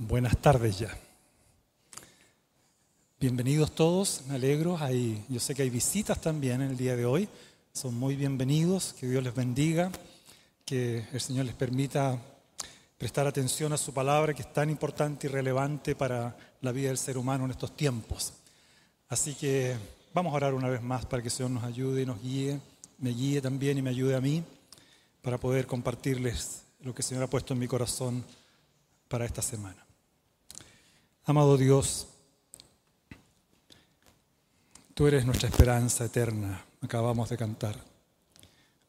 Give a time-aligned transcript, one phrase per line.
[0.00, 0.96] Buenas tardes ya.
[3.18, 4.78] Bienvenidos todos, me alegro.
[4.78, 7.28] Hay, yo sé que hay visitas también en el día de hoy.
[7.72, 9.90] Son muy bienvenidos, que Dios les bendiga,
[10.64, 12.16] que el Señor les permita
[12.96, 16.98] prestar atención a su palabra, que es tan importante y relevante para la vida del
[16.98, 18.34] ser humano en estos tiempos.
[19.08, 19.74] Así que
[20.14, 22.60] vamos a orar una vez más para que el Señor nos ayude y nos guíe,
[22.98, 24.44] me guíe también y me ayude a mí
[25.22, 28.24] para poder compartirles lo que el Señor ha puesto en mi corazón
[29.08, 29.87] para esta semana.
[31.28, 32.06] Amado Dios,
[34.94, 37.76] tú eres nuestra esperanza eterna, acabamos de cantar,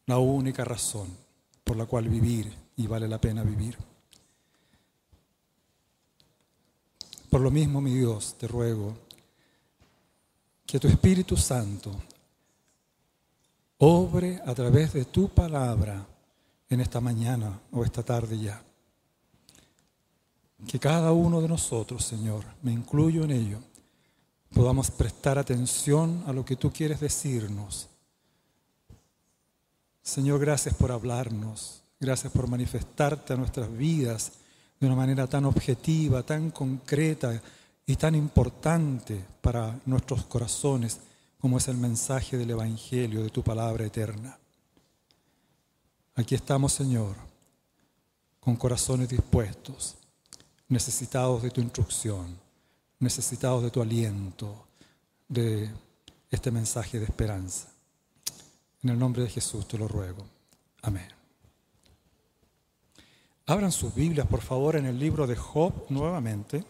[0.06, 1.14] la única razón
[1.62, 3.76] por la cual vivir y vale la pena vivir.
[7.28, 8.96] Por lo mismo, mi Dios, te ruego
[10.64, 11.92] que tu Espíritu Santo
[13.76, 16.06] obre a través de tu palabra
[16.70, 18.62] en esta mañana o esta tarde ya.
[20.66, 23.58] Que cada uno de nosotros, Señor, me incluyo en ello,
[24.52, 27.88] podamos prestar atención a lo que tú quieres decirnos.
[30.02, 34.32] Señor, gracias por hablarnos, gracias por manifestarte a nuestras vidas
[34.80, 37.40] de una manera tan objetiva, tan concreta
[37.86, 41.00] y tan importante para nuestros corazones
[41.38, 44.38] como es el mensaje del Evangelio, de tu palabra eterna.
[46.14, 47.16] Aquí estamos, Señor,
[48.40, 49.96] con corazones dispuestos,
[50.70, 52.38] necesitados de tu instrucción,
[52.98, 54.66] necesitados de tu aliento,
[55.28, 55.70] de
[56.30, 57.68] este mensaje de esperanza.
[58.82, 60.24] En el nombre de Jesús te lo ruego.
[60.82, 61.08] Amén.
[63.46, 66.64] Abran sus Biblias, por favor, en el libro de Job nuevamente.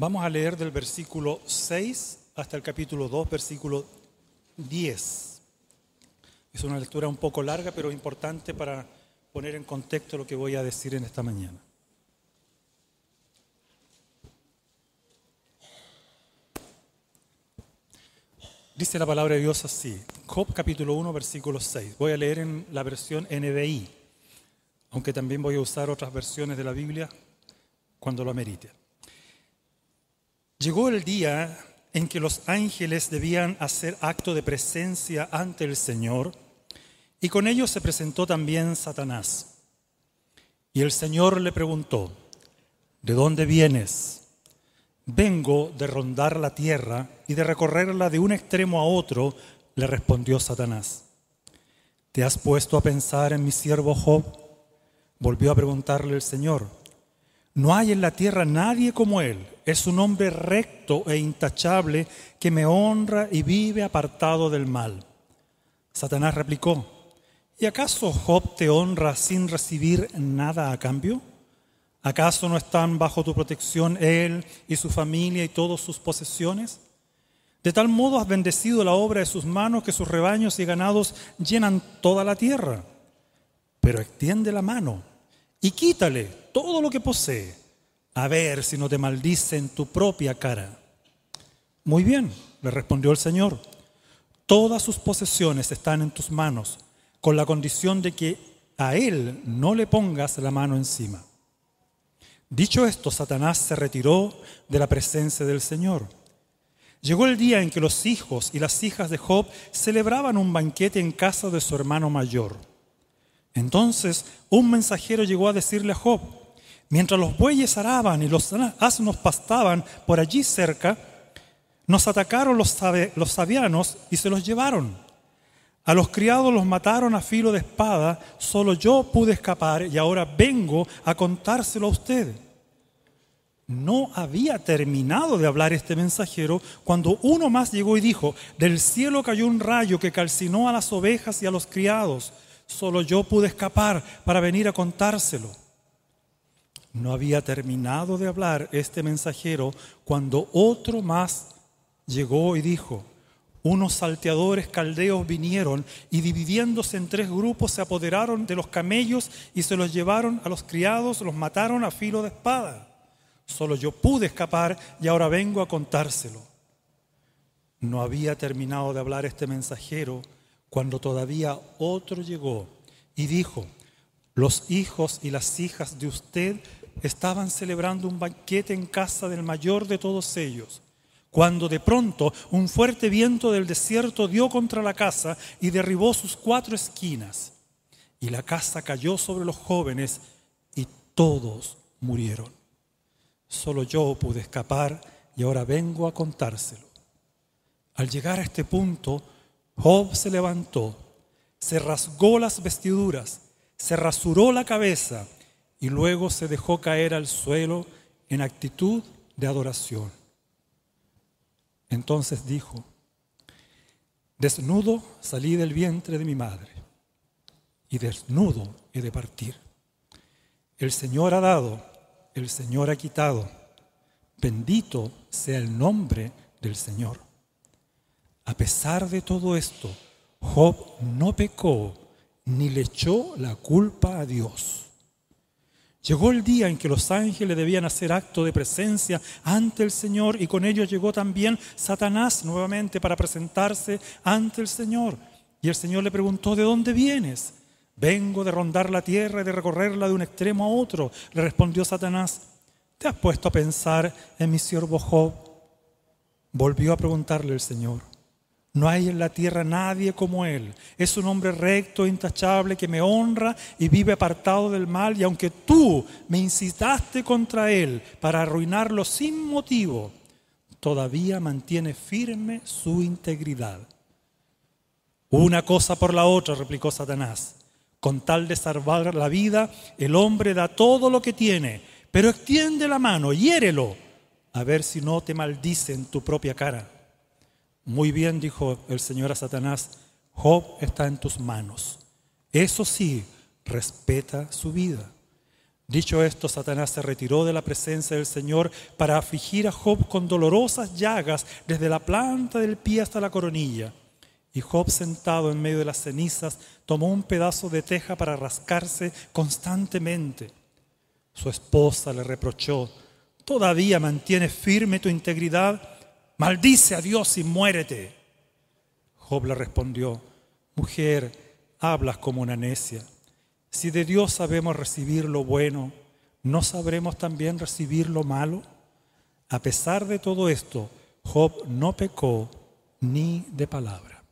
[0.00, 3.84] Vamos a leer del versículo 6 hasta el capítulo 2, versículo
[4.56, 5.42] 10.
[6.54, 8.86] Es una lectura un poco larga, pero importante para
[9.30, 11.58] poner en contexto lo que voy a decir en esta mañana.
[18.74, 21.98] Dice la palabra de Dios así, Job capítulo 1, versículo 6.
[21.98, 23.86] Voy a leer en la versión NBI,
[24.92, 27.06] aunque también voy a usar otras versiones de la Biblia
[27.98, 28.79] cuando lo amerite.
[30.60, 31.58] Llegó el día
[31.94, 36.32] en que los ángeles debían hacer acto de presencia ante el Señor,
[37.18, 39.54] y con ellos se presentó también Satanás.
[40.74, 42.12] Y el Señor le preguntó,
[43.00, 44.28] ¿de dónde vienes?
[45.06, 49.34] Vengo de rondar la tierra y de recorrerla de un extremo a otro,
[49.76, 51.04] le respondió Satanás.
[52.12, 54.24] ¿Te has puesto a pensar en mi siervo Job?
[55.18, 56.68] Volvió a preguntarle el Señor.
[57.54, 59.46] No hay en la tierra nadie como él.
[59.64, 62.06] Es un hombre recto e intachable
[62.38, 65.04] que me honra y vive apartado del mal.
[65.92, 66.86] Satanás replicó,
[67.58, 71.20] ¿y acaso Job te honra sin recibir nada a cambio?
[72.02, 76.80] ¿Acaso no están bajo tu protección él y su familia y todas sus posesiones?
[77.62, 81.14] De tal modo has bendecido la obra de sus manos que sus rebaños y ganados
[81.38, 82.84] llenan toda la tierra.
[83.80, 85.09] Pero extiende la mano
[85.60, 87.54] y quítale todo lo que posee,
[88.14, 90.78] a ver si no te maldice en tu propia cara.
[91.84, 92.32] Muy bien,
[92.62, 93.60] le respondió el Señor,
[94.46, 96.78] todas sus posesiones están en tus manos,
[97.20, 98.38] con la condición de que
[98.78, 101.22] a él no le pongas la mano encima.
[102.48, 104.34] Dicho esto, Satanás se retiró
[104.68, 106.08] de la presencia del Señor.
[107.00, 110.98] Llegó el día en que los hijos y las hijas de Job celebraban un banquete
[110.98, 112.56] en casa de su hermano mayor.
[113.54, 116.20] Entonces un mensajero llegó a decirle a Job,
[116.88, 120.96] mientras los bueyes araban y los asnos pastaban por allí cerca,
[121.86, 124.96] nos atacaron los, sabianos y se los llevaron.
[125.84, 130.24] A los criados los mataron a filo de espada, solo yo pude escapar y ahora
[130.24, 132.32] vengo a contárselo a usted.
[133.66, 139.22] No había terminado de hablar este mensajero cuando uno más llegó y dijo, del cielo
[139.22, 142.32] cayó un rayo que calcinó a las ovejas y a los criados.
[142.70, 145.50] Solo yo pude escapar para venir a contárselo.
[146.92, 149.72] No había terminado de hablar este mensajero
[150.04, 151.48] cuando otro más
[152.06, 153.04] llegó y dijo,
[153.64, 159.64] unos salteadores caldeos vinieron y dividiéndose en tres grupos se apoderaron de los camellos y
[159.64, 162.86] se los llevaron a los criados, los mataron a filo de espada.
[163.46, 166.40] Solo yo pude escapar y ahora vengo a contárselo.
[167.80, 170.22] No había terminado de hablar este mensajero
[170.70, 172.66] cuando todavía otro llegó
[173.16, 173.66] y dijo,
[174.34, 176.60] los hijos y las hijas de usted
[177.02, 180.80] estaban celebrando un banquete en casa del mayor de todos ellos,
[181.30, 186.36] cuando de pronto un fuerte viento del desierto dio contra la casa y derribó sus
[186.36, 187.52] cuatro esquinas.
[188.20, 190.20] Y la casa cayó sobre los jóvenes
[190.74, 192.52] y todos murieron.
[193.48, 195.00] Solo yo pude escapar
[195.36, 196.86] y ahora vengo a contárselo.
[197.94, 199.22] Al llegar a este punto,
[199.82, 200.94] Job se levantó,
[201.58, 203.40] se rasgó las vestiduras,
[203.78, 205.26] se rasuró la cabeza
[205.78, 207.86] y luego se dejó caer al suelo
[208.28, 209.02] en actitud
[209.36, 210.12] de adoración.
[211.88, 212.84] Entonces dijo,
[214.36, 216.70] desnudo salí del vientre de mi madre
[217.88, 219.56] y desnudo he de partir.
[220.76, 221.82] El Señor ha dado,
[222.34, 223.50] el Señor ha quitado.
[224.36, 227.29] Bendito sea el nombre del Señor.
[228.50, 229.88] A pesar de todo esto,
[230.40, 231.94] Job no pecó
[232.46, 234.86] ni le echó la culpa a Dios.
[236.02, 240.42] Llegó el día en que los ángeles debían hacer acto de presencia ante el Señor
[240.42, 245.16] y con ellos llegó también Satanás nuevamente para presentarse ante el Señor.
[245.62, 247.54] Y el Señor le preguntó, ¿de dónde vienes?
[247.94, 251.84] Vengo de rondar la tierra y de recorrerla de un extremo a otro, le respondió
[251.84, 252.40] Satanás.
[252.98, 255.34] ¿Te has puesto a pensar en mi siervo Job?
[256.50, 258.09] Volvió a preguntarle el Señor.
[258.72, 260.72] No hay en la tierra nadie como Él.
[260.96, 265.18] Es un hombre recto, intachable, que me honra y vive apartado del mal.
[265.18, 270.12] Y aunque tú me incitaste contra Él para arruinarlo sin motivo,
[270.78, 273.80] todavía mantiene firme su integridad.
[275.30, 277.56] Una cosa por la otra, replicó Satanás.
[277.98, 282.88] Con tal de salvar la vida, el hombre da todo lo que tiene, pero extiende
[282.88, 283.94] la mano, hiérelo,
[284.52, 286.99] a ver si no te maldice en tu propia cara.
[287.90, 289.98] Muy bien, dijo el Señor a Satanás,
[290.30, 291.98] Job está en tus manos.
[292.52, 293.24] Eso sí,
[293.64, 295.10] respeta su vida.
[295.88, 300.28] Dicho esto, Satanás se retiró de la presencia del Señor para afligir a Job con
[300.28, 303.92] dolorosas llagas desde la planta del pie hasta la coronilla.
[304.52, 309.12] Y Job, sentado en medio de las cenizas, tomó un pedazo de teja para rascarse
[309.32, 310.52] constantemente.
[311.32, 312.88] Su esposa le reprochó,
[313.44, 315.99] ¿todavía mantienes firme tu integridad?
[316.40, 318.14] Maldice a Dios y muérete.
[319.16, 320.22] Job le respondió,
[320.74, 321.30] mujer,
[321.78, 323.04] hablas como una necia.
[323.68, 325.92] Si de Dios sabemos recibir lo bueno,
[326.42, 328.62] ¿no sabremos también recibir lo malo?
[329.50, 330.88] A pesar de todo esto,
[331.24, 332.48] Job no pecó
[333.00, 334.24] ni de palabra.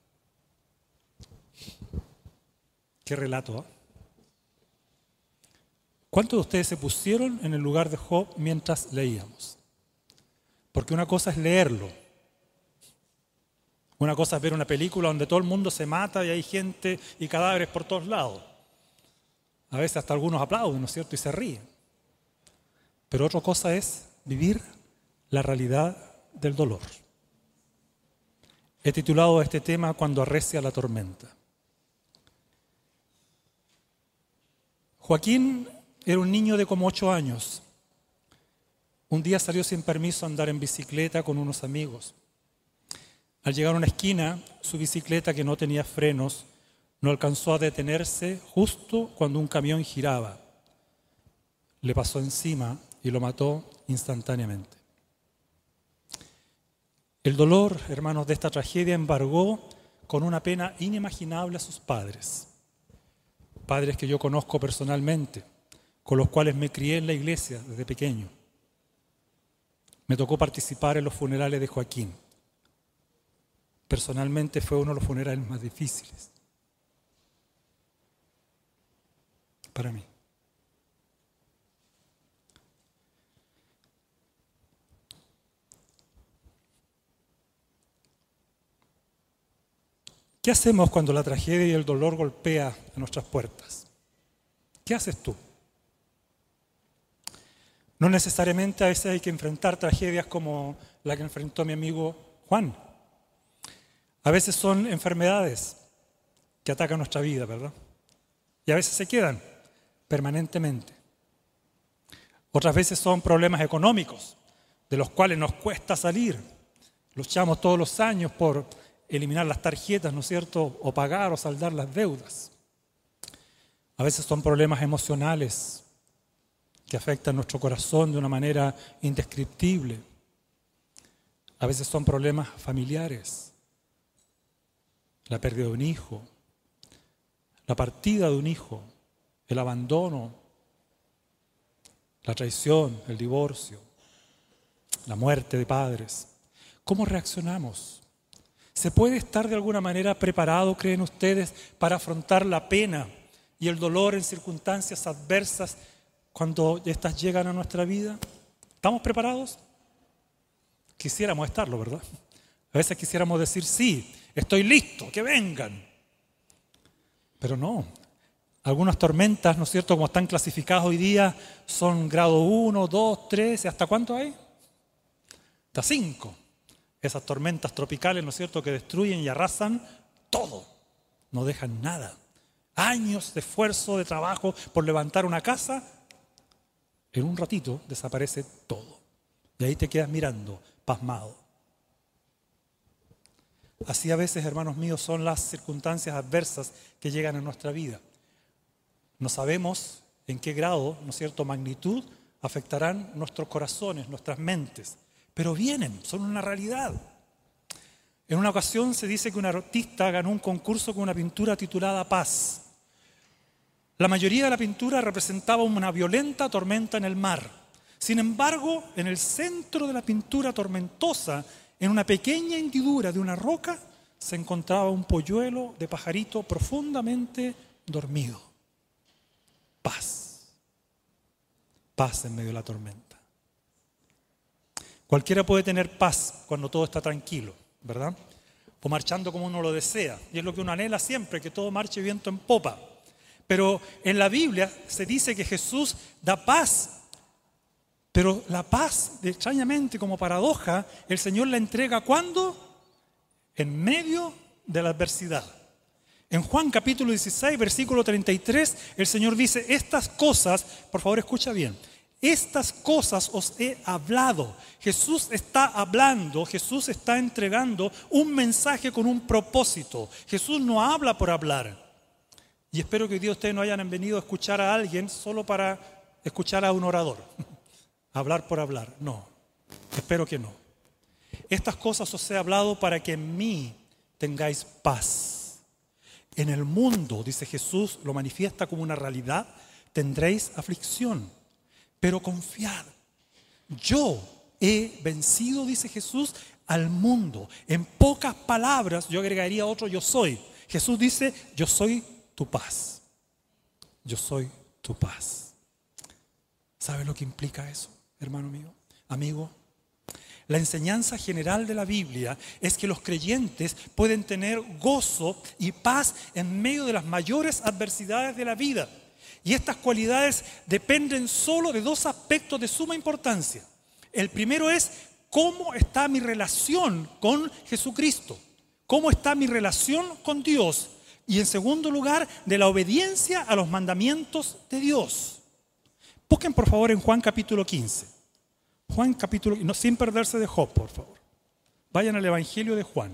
[3.05, 3.59] Qué relato.
[3.59, 3.75] ¿eh?
[6.09, 9.58] ¿Cuántos de ustedes se pusieron en el lugar de Job mientras leíamos?
[10.73, 11.91] Porque una cosa es leerlo.
[13.99, 17.01] Una cosa es ver una película donde todo el mundo se mata y hay gente
[17.19, 18.43] y cadáveres por todos lados.
[19.71, 21.15] A veces hasta algunos aplauden, ¿no es cierto?
[21.15, 21.63] Y se ríen.
[23.09, 24.61] Pero otra cosa es vivir
[25.31, 25.97] la realidad
[26.33, 26.81] del dolor.
[28.83, 31.35] He titulado este tema Cuando arrecia la tormenta.
[34.99, 35.69] Joaquín
[36.05, 37.63] era un niño de como ocho años.
[39.11, 42.15] Un día salió sin permiso a andar en bicicleta con unos amigos.
[43.43, 46.45] Al llegar a una esquina, su bicicleta, que no tenía frenos,
[47.01, 50.39] no alcanzó a detenerse justo cuando un camión giraba.
[51.81, 54.77] Le pasó encima y lo mató instantáneamente.
[57.23, 59.69] El dolor, hermanos, de esta tragedia embargó
[60.07, 62.49] con una pena inimaginable a sus padres.
[63.65, 65.45] Padres que yo conozco personalmente,
[66.03, 68.38] con los cuales me crié en la iglesia desde pequeño.
[70.09, 72.13] Me tocó participar en los funerales de Joaquín.
[73.87, 76.31] Personalmente fue uno de los funerales más difíciles
[79.73, 80.03] para mí.
[90.43, 93.87] ¿Qué hacemos cuando la tragedia y el dolor golpea a nuestras puertas?
[94.85, 95.37] ¿Qué haces tú?
[97.99, 102.75] No necesariamente a veces hay que enfrentar tragedias como la que enfrentó mi amigo Juan.
[104.23, 105.77] A veces son enfermedades
[106.63, 107.73] que atacan nuestra vida, ¿verdad?
[108.67, 109.41] Y a veces se quedan
[110.07, 110.93] permanentemente.
[112.53, 114.37] Otras veces son problemas económicos,
[114.89, 116.39] de los cuales nos cuesta salir.
[117.15, 118.67] Luchamos todos los años por
[119.09, 120.79] eliminar las tarjetas, ¿no es cierto?
[120.83, 122.53] O pagar o saldar las deudas.
[123.97, 125.85] A veces son problemas emocionales,
[126.89, 130.01] que afectan nuestro corazón de una manera indescriptible.
[131.59, 133.53] A veces son problemas familiares,
[135.27, 136.23] la pérdida de un hijo,
[137.67, 138.83] la partida de un hijo,
[139.47, 140.33] el abandono,
[142.23, 143.79] la traición, el divorcio,
[145.07, 146.29] la muerte de padres.
[146.85, 148.01] ¿Cómo reaccionamos?
[148.73, 153.09] ¿Se puede estar de alguna manera preparado, creen ustedes, para afrontar la pena
[153.59, 155.77] y el dolor en circunstancias adversas
[156.33, 158.19] cuando estas llegan a nuestra vida?
[158.75, 159.59] ¿Estamos preparados?
[160.97, 162.03] Quisiéramos estarlo, ¿verdad?
[162.73, 165.85] A veces quisiéramos decir, sí, estoy listo, que vengan.
[167.39, 167.87] Pero no.
[168.65, 171.35] Algunas tormentas, ¿no es cierto?, como están clasificadas hoy día,
[171.67, 174.35] son grado 1, 2, 3, ¿hasta cuánto hay?
[175.69, 176.35] Hasta 5.
[177.01, 179.87] Esas tormentas tropicales, ¿no es cierto?, que destruyen y arrasan
[180.31, 180.67] todo.
[181.31, 182.17] No dejan nada.
[182.75, 185.83] Años de esfuerzo, de trabajo por levantar una casa,
[187.19, 188.99] en un ratito desaparece todo.
[189.59, 191.35] Y ahí te quedas mirando, pasmado.
[193.87, 198.01] Así a veces, hermanos míos, son las circunstancias adversas que llegan a nuestra vida.
[199.19, 202.05] No sabemos en qué grado, ¿no es cierto?, magnitud
[202.41, 204.97] afectarán nuestros corazones, nuestras mentes,
[205.35, 206.93] pero vienen, son una realidad.
[208.29, 212.09] En una ocasión se dice que un artista ganó un concurso con una pintura titulada
[212.09, 212.68] Paz.
[213.99, 217.43] La mayoría de la pintura representaba una violenta tormenta en el mar.
[217.99, 221.45] Sin embargo, en el centro de la pintura tormentosa,
[221.81, 223.77] en una pequeña hendidura de una roca,
[224.17, 227.55] se encontraba un polluelo de pajarito profundamente
[227.87, 228.41] dormido.
[229.83, 230.47] Paz.
[231.97, 233.19] Paz en medio de la tormenta.
[235.09, 237.53] Cualquiera puede tener paz cuando todo está tranquilo,
[237.83, 238.17] ¿verdad?
[238.81, 240.21] O marchando como uno lo desea.
[240.33, 242.79] Y es lo que uno anhela siempre, que todo marche viento en popa.
[243.49, 247.01] Pero en la Biblia se dice que Jesús da paz.
[248.13, 252.55] Pero la paz, extrañamente como paradoja, el Señor la entrega cuando?
[253.57, 254.35] En medio
[254.67, 255.45] de la adversidad.
[256.29, 260.63] En Juan capítulo 16, versículo 33, el Señor dice, estas cosas,
[260.93, 261.75] por favor escucha bien,
[262.21, 264.55] estas cosas os he hablado.
[264.79, 270.11] Jesús está hablando, Jesús está entregando un mensaje con un propósito.
[270.27, 271.88] Jesús no habla por hablar.
[272.71, 275.79] Y espero que hoy día ustedes no hayan venido a escuchar a alguien solo para
[276.23, 277.17] escuchar a un orador.
[278.13, 278.95] hablar por hablar.
[279.01, 279.27] No,
[279.97, 280.53] espero que no.
[281.49, 283.75] Estas cosas os he hablado para que en mí
[284.19, 285.61] tengáis paz.
[286.37, 289.47] En el mundo, dice Jesús, lo manifiesta como una realidad,
[289.93, 291.31] tendréis aflicción,
[291.99, 292.85] pero confiad.
[293.69, 294.21] Yo
[294.61, 296.35] he vencido, dice Jesús,
[296.67, 297.49] al mundo.
[297.67, 300.39] En pocas palabras, yo agregaría otro yo soy.
[300.69, 302.05] Jesús dice, yo soy
[302.39, 303.03] tu paz.
[304.05, 304.49] Yo soy
[304.81, 305.55] tu paz.
[306.79, 307.89] ¿Sabes lo que implica eso,
[308.21, 308.73] hermano mío?
[309.09, 309.51] Amigo,
[310.47, 316.15] la enseñanza general de la Biblia es que los creyentes pueden tener gozo y paz
[316.33, 318.89] en medio de las mayores adversidades de la vida.
[319.43, 323.65] Y estas cualidades dependen solo de dos aspectos de suma importancia.
[324.13, 324.93] El primero es
[325.29, 328.39] cómo está mi relación con Jesucristo,
[328.87, 330.91] cómo está mi relación con Dios
[331.29, 335.41] y en segundo lugar, de la obediencia a los mandamientos de Dios.
[336.27, 338.07] Busquen por favor en Juan capítulo 15.
[338.95, 341.19] Juan capítulo, no, sin perderse de Job, por favor.
[341.93, 343.13] Vayan al Evangelio de Juan.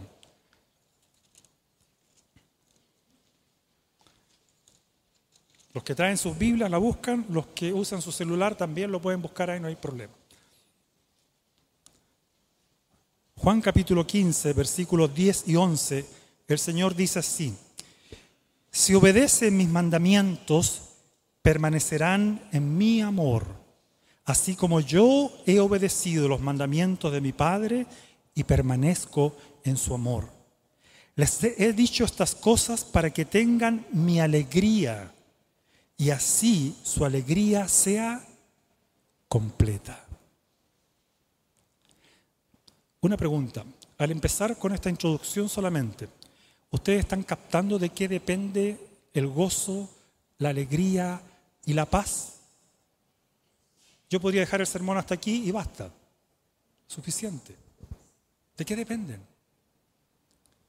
[5.73, 9.21] Los que traen sus Biblias la buscan, los que usan su celular también lo pueden
[9.21, 10.15] buscar ahí, no hay problema.
[13.35, 16.07] Juan capítulo 15, versículos 10 y 11,
[16.47, 17.53] el Señor dice así,
[18.75, 20.83] si obedecen mis mandamientos,
[21.43, 23.47] permanecerán en mi amor,
[24.25, 27.87] así como yo he obedecido los mandamientos de mi Padre
[28.35, 30.29] y permanezco en su amor.
[31.15, 35.15] Les he dicho estas cosas para que tengan mi alegría
[35.97, 38.27] y así su alegría sea
[39.29, 40.05] completa.
[43.03, 43.65] Una pregunta,
[43.99, 46.09] al empezar con esta introducción solamente,
[46.75, 48.77] ¿Ustedes están captando de qué depende
[49.13, 49.89] el gozo,
[50.39, 51.21] la alegría
[51.65, 52.41] y la paz?
[54.11, 55.89] Yo podría dejar el sermón hasta aquí y basta.
[56.89, 57.55] Suficiente.
[58.57, 59.21] ¿De qué dependen?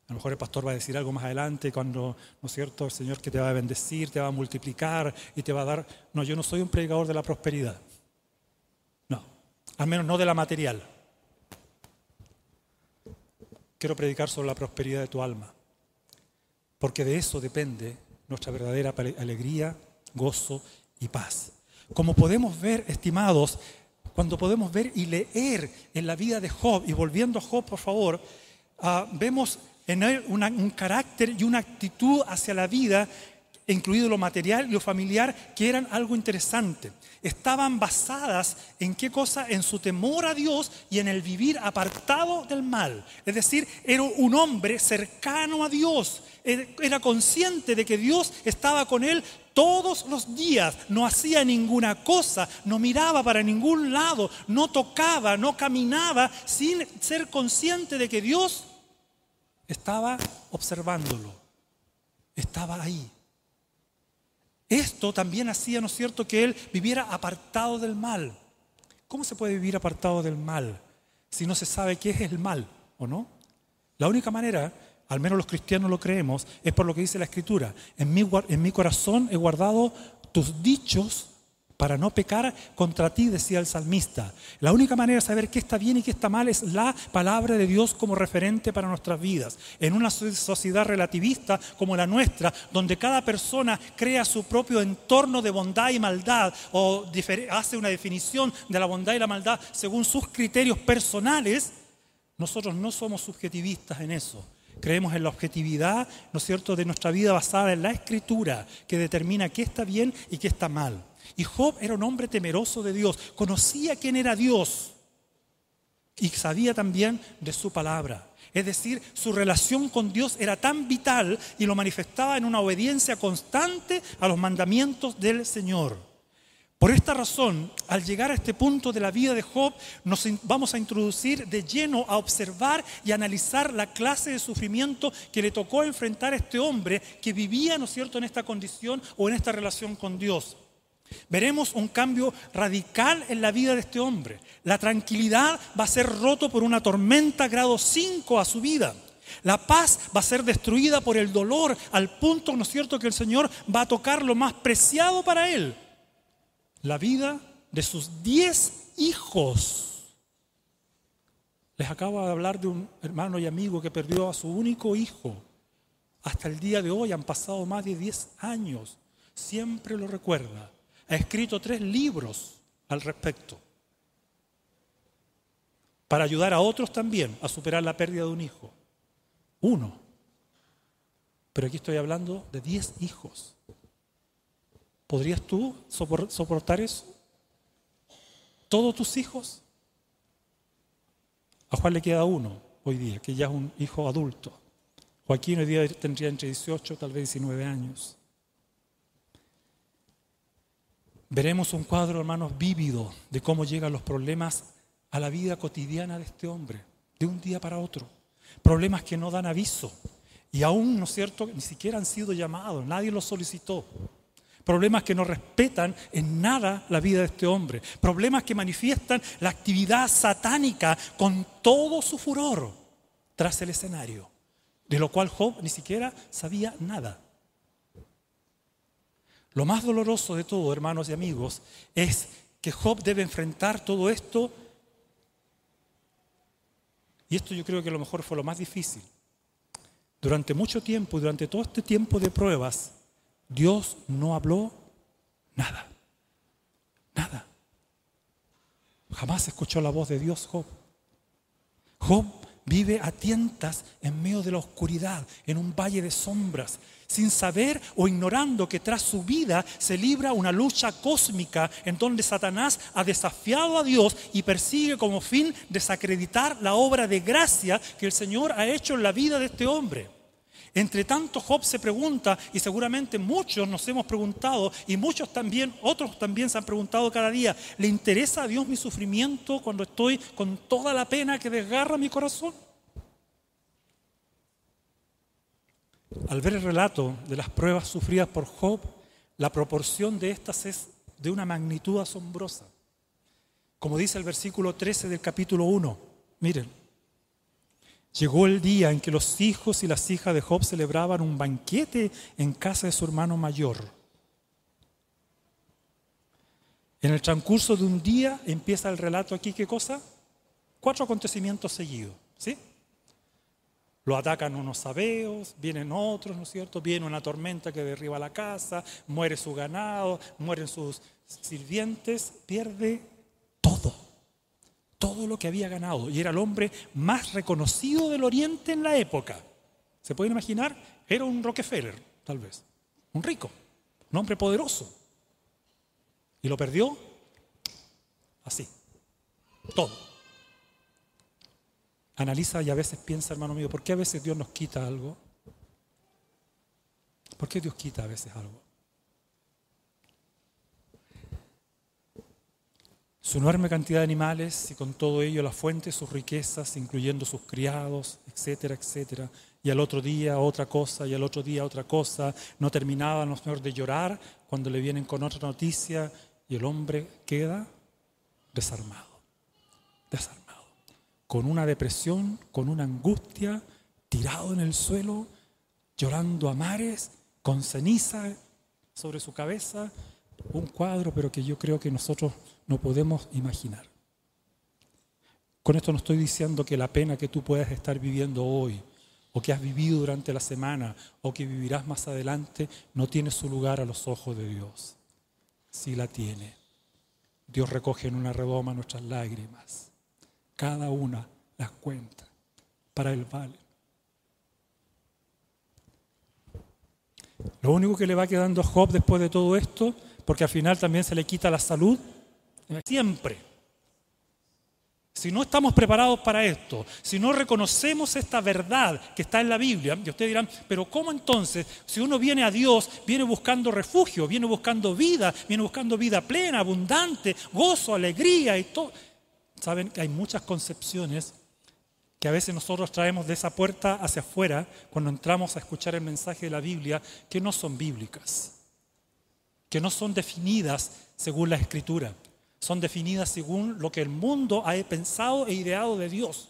[0.07, 2.85] A lo mejor el pastor va a decir algo más adelante cuando, ¿no es cierto?,
[2.85, 5.65] el Señor que te va a bendecir, te va a multiplicar y te va a
[5.65, 5.87] dar...
[6.13, 7.81] No, yo no soy un predicador de la prosperidad.
[9.09, 9.23] No,
[9.79, 10.87] al menos no de la material.
[13.79, 15.54] Quiero predicar sobre la prosperidad de tu alma
[16.85, 19.75] porque de eso depende nuestra verdadera alegría,
[20.13, 20.61] gozo
[20.99, 21.51] y paz.
[21.95, 23.57] Como podemos ver, estimados,
[24.13, 27.79] cuando podemos ver y leer en la vida de Job, y volviendo a Job, por
[27.79, 28.21] favor,
[28.77, 33.09] ah, vemos en él un carácter y una actitud hacia la vida
[33.73, 36.91] incluido lo material y lo familiar, que eran algo interesante.
[37.21, 39.47] Estaban basadas en qué cosa?
[39.49, 43.03] En su temor a Dios y en el vivir apartado del mal.
[43.25, 46.21] Es decir, era un hombre cercano a Dios.
[46.43, 49.23] Era consciente de que Dios estaba con él
[49.55, 50.77] todos los días.
[50.89, 57.31] No hacía ninguna cosa, no miraba para ningún lado, no tocaba, no caminaba sin ser
[57.31, 58.65] consciente de que Dios
[59.67, 60.17] estaba
[60.51, 61.33] observándolo.
[62.35, 63.09] Estaba ahí.
[64.69, 68.37] Esto también hacía, ¿no es cierto?, que él viviera apartado del mal.
[69.07, 70.81] ¿Cómo se puede vivir apartado del mal
[71.29, 72.67] si no se sabe qué es el mal
[72.97, 73.27] o no?
[73.97, 74.73] La única manera,
[75.07, 77.73] al menos los cristianos lo creemos, es por lo que dice la Escritura.
[77.97, 79.93] En mi, en mi corazón he guardado
[80.31, 81.27] tus dichos
[81.77, 84.33] para no pecar contra ti, decía el salmista.
[84.59, 87.57] La única manera de saber qué está bien y qué está mal es la palabra
[87.57, 89.57] de Dios como referente para nuestras vidas.
[89.79, 95.51] En una sociedad relativista como la nuestra, donde cada persona crea su propio entorno de
[95.51, 97.05] bondad y maldad o
[97.49, 101.71] hace una definición de la bondad y la maldad según sus criterios personales,
[102.37, 104.45] nosotros no somos subjetivistas en eso.
[104.81, 108.97] Creemos en la objetividad, ¿no es cierto?, de nuestra vida basada en la escritura que
[108.97, 111.03] determina qué está bien y qué está mal.
[111.35, 114.91] Y Job era un hombre temeroso de Dios, conocía quién era Dios
[116.17, 118.27] y sabía también de su palabra.
[118.53, 123.17] Es decir, su relación con Dios era tan vital y lo manifestaba en una obediencia
[123.17, 125.97] constante a los mandamientos del Señor.
[126.77, 130.73] Por esta razón, al llegar a este punto de la vida de Job, nos vamos
[130.73, 135.83] a introducir de lleno a observar y analizar la clase de sufrimiento que le tocó
[135.83, 139.51] enfrentar a este hombre que vivía, ¿no es cierto?, en esta condición o en esta
[139.51, 140.57] relación con Dios.
[141.29, 144.39] Veremos un cambio radical en la vida de este hombre.
[144.63, 148.95] La tranquilidad va a ser roto por una tormenta grado 5 a su vida.
[149.43, 153.07] La paz va a ser destruida por el dolor al punto, ¿no es cierto?, que
[153.07, 155.75] el Señor va a tocar lo más preciado para él.
[156.81, 157.39] La vida
[157.71, 160.15] de sus diez hijos.
[161.77, 165.35] Les acabo de hablar de un hermano y amigo que perdió a su único hijo.
[166.23, 168.97] Hasta el día de hoy han pasado más de diez años.
[169.33, 170.71] Siempre lo recuerda
[171.07, 172.55] ha escrito tres libros
[172.87, 173.59] al respecto
[176.07, 178.71] para ayudar a otros también a superar la pérdida de un hijo.
[179.61, 179.99] Uno.
[181.53, 183.55] Pero aquí estoy hablando de diez hijos.
[185.07, 187.05] ¿Podrías tú soportar eso?
[188.69, 189.61] ¿Todos tus hijos?
[191.69, 194.51] A Juan le queda uno hoy día, que ya es un hijo adulto.
[195.25, 198.17] Joaquín hoy día tendría entre 18, tal vez 19 años.
[201.29, 204.63] Veremos un cuadro, hermanos, vívido de cómo llegan los problemas
[205.11, 206.81] a la vida cotidiana de este hombre,
[207.19, 208.07] de un día para otro.
[208.61, 209.91] Problemas que no dan aviso
[210.51, 213.85] y aún, ¿no es cierto?, ni siquiera han sido llamados, nadie los solicitó.
[214.63, 217.81] Problemas que no respetan en nada la vida de este hombre.
[217.99, 222.71] Problemas que manifiestan la actividad satánica con todo su furor
[223.35, 224.29] tras el escenario,
[224.87, 227.19] de lo cual Job ni siquiera sabía nada.
[229.55, 231.61] Lo más doloroso de todo, hermanos y amigos,
[231.95, 232.27] es
[232.61, 234.51] que Job debe enfrentar todo esto.
[237.29, 239.01] Y esto yo creo que a lo mejor fue lo más difícil.
[240.21, 242.91] Durante mucho tiempo, durante todo este tiempo de pruebas,
[243.47, 244.73] Dios no habló
[245.55, 245.87] nada.
[247.15, 247.45] Nada.
[249.13, 250.65] Jamás escuchó la voz de Dios Job.
[251.99, 252.25] Job
[252.65, 257.79] vive a tientas en medio de la oscuridad, en un valle de sombras, sin saber
[257.95, 263.03] o ignorando que tras su vida se libra una lucha cósmica en donde Satanás ha
[263.03, 268.51] desafiado a Dios y persigue como fin desacreditar la obra de gracia que el Señor
[268.53, 270.14] ha hecho en la vida de este hombre.
[270.77, 276.19] Entre tanto, Job se pregunta, y seguramente muchos nos hemos preguntado, y muchos también, otros
[276.19, 280.57] también se han preguntado cada día, ¿le interesa a Dios mi sufrimiento cuando estoy con
[280.67, 282.53] toda la pena que desgarra mi corazón?
[286.27, 288.81] Al ver el relato de las pruebas sufridas por Job,
[289.37, 292.65] la proporción de estas es de una magnitud asombrosa.
[293.79, 295.97] Como dice el versículo 13 del capítulo 1,
[296.41, 296.84] miren,
[298.17, 302.11] llegó el día en que los hijos y las hijas de Job celebraban un banquete
[302.37, 303.77] en casa de su hermano mayor.
[307.01, 310.01] En el transcurso de un día empieza el relato aquí, ¿qué cosa?
[310.79, 312.57] Cuatro acontecimientos seguidos, ¿sí?
[314.05, 316.79] Lo atacan unos sabeos, vienen otros, ¿no es cierto?
[316.79, 323.01] Viene una tormenta que derriba la casa, muere su ganado, mueren sus sirvientes, pierde
[325.05, 326.09] todo lo que había ganado.
[326.09, 329.37] Y era el hombre más reconocido del Oriente en la época.
[330.01, 330.75] ¿Se pueden imaginar?
[331.07, 332.63] Era un Rockefeller, tal vez,
[333.13, 333.51] un rico.
[334.11, 334.91] un hombre poderoso.
[336.41, 336.97] Y lo perdió
[338.45, 338.67] así,
[339.75, 339.91] todo.
[342.15, 345.17] Analiza y a veces piensa, hermano mío, ¿por qué a veces Dios nos quita algo?
[347.37, 348.64] ¿Por qué Dios quita a veces algo?
[353.25, 357.41] Su enorme cantidad de animales y con todo ello la fuente, sus riquezas, incluyendo sus
[357.41, 359.31] criados, etcétera, etcétera.
[359.63, 362.35] Y al otro día otra cosa, y al otro día otra cosa.
[362.59, 366.11] No terminaban los señores de llorar cuando le vienen con otra noticia
[366.47, 367.65] y el hombre queda
[368.53, 369.19] desarmado,
[370.11, 370.61] desarmado
[371.25, 373.59] con una depresión, con una angustia,
[374.07, 375.25] tirado en el suelo,
[375.97, 377.09] llorando a mares,
[377.41, 378.35] con ceniza
[378.93, 379.91] sobre su cabeza,
[380.53, 382.33] un cuadro, pero que yo creo que nosotros
[382.67, 383.85] no podemos imaginar.
[385.63, 388.81] Con esto no estoy diciendo que la pena que tú puedas estar viviendo hoy,
[389.33, 393.49] o que has vivido durante la semana, o que vivirás más adelante, no tiene su
[393.49, 394.95] lugar a los ojos de Dios.
[395.69, 396.53] Sí la tiene.
[397.47, 399.91] Dios recoge en una redoma nuestras lágrimas
[400.55, 401.27] cada una
[401.57, 402.25] las cuenta.
[402.93, 403.59] Para el vale.
[407.61, 409.93] Lo único que le va quedando a Job después de todo esto,
[410.25, 411.97] porque al final también se le quita la salud,
[412.85, 413.37] siempre.
[415.13, 419.57] Si no estamos preparados para esto, si no reconocemos esta verdad que está en la
[419.57, 424.27] Biblia, y ustedes dirán, pero ¿cómo entonces, si uno viene a Dios, viene buscando refugio,
[424.27, 428.91] viene buscando vida, viene buscando vida plena, abundante, gozo, alegría y todo?
[429.61, 431.33] Saben que hay muchas concepciones
[432.19, 436.01] que a veces nosotros traemos de esa puerta hacia afuera cuando entramos a escuchar el
[436.01, 438.54] mensaje de la Biblia que no son bíblicas,
[439.69, 442.13] que no son definidas según la escritura,
[442.59, 446.49] son definidas según lo que el mundo ha pensado e ideado de Dios.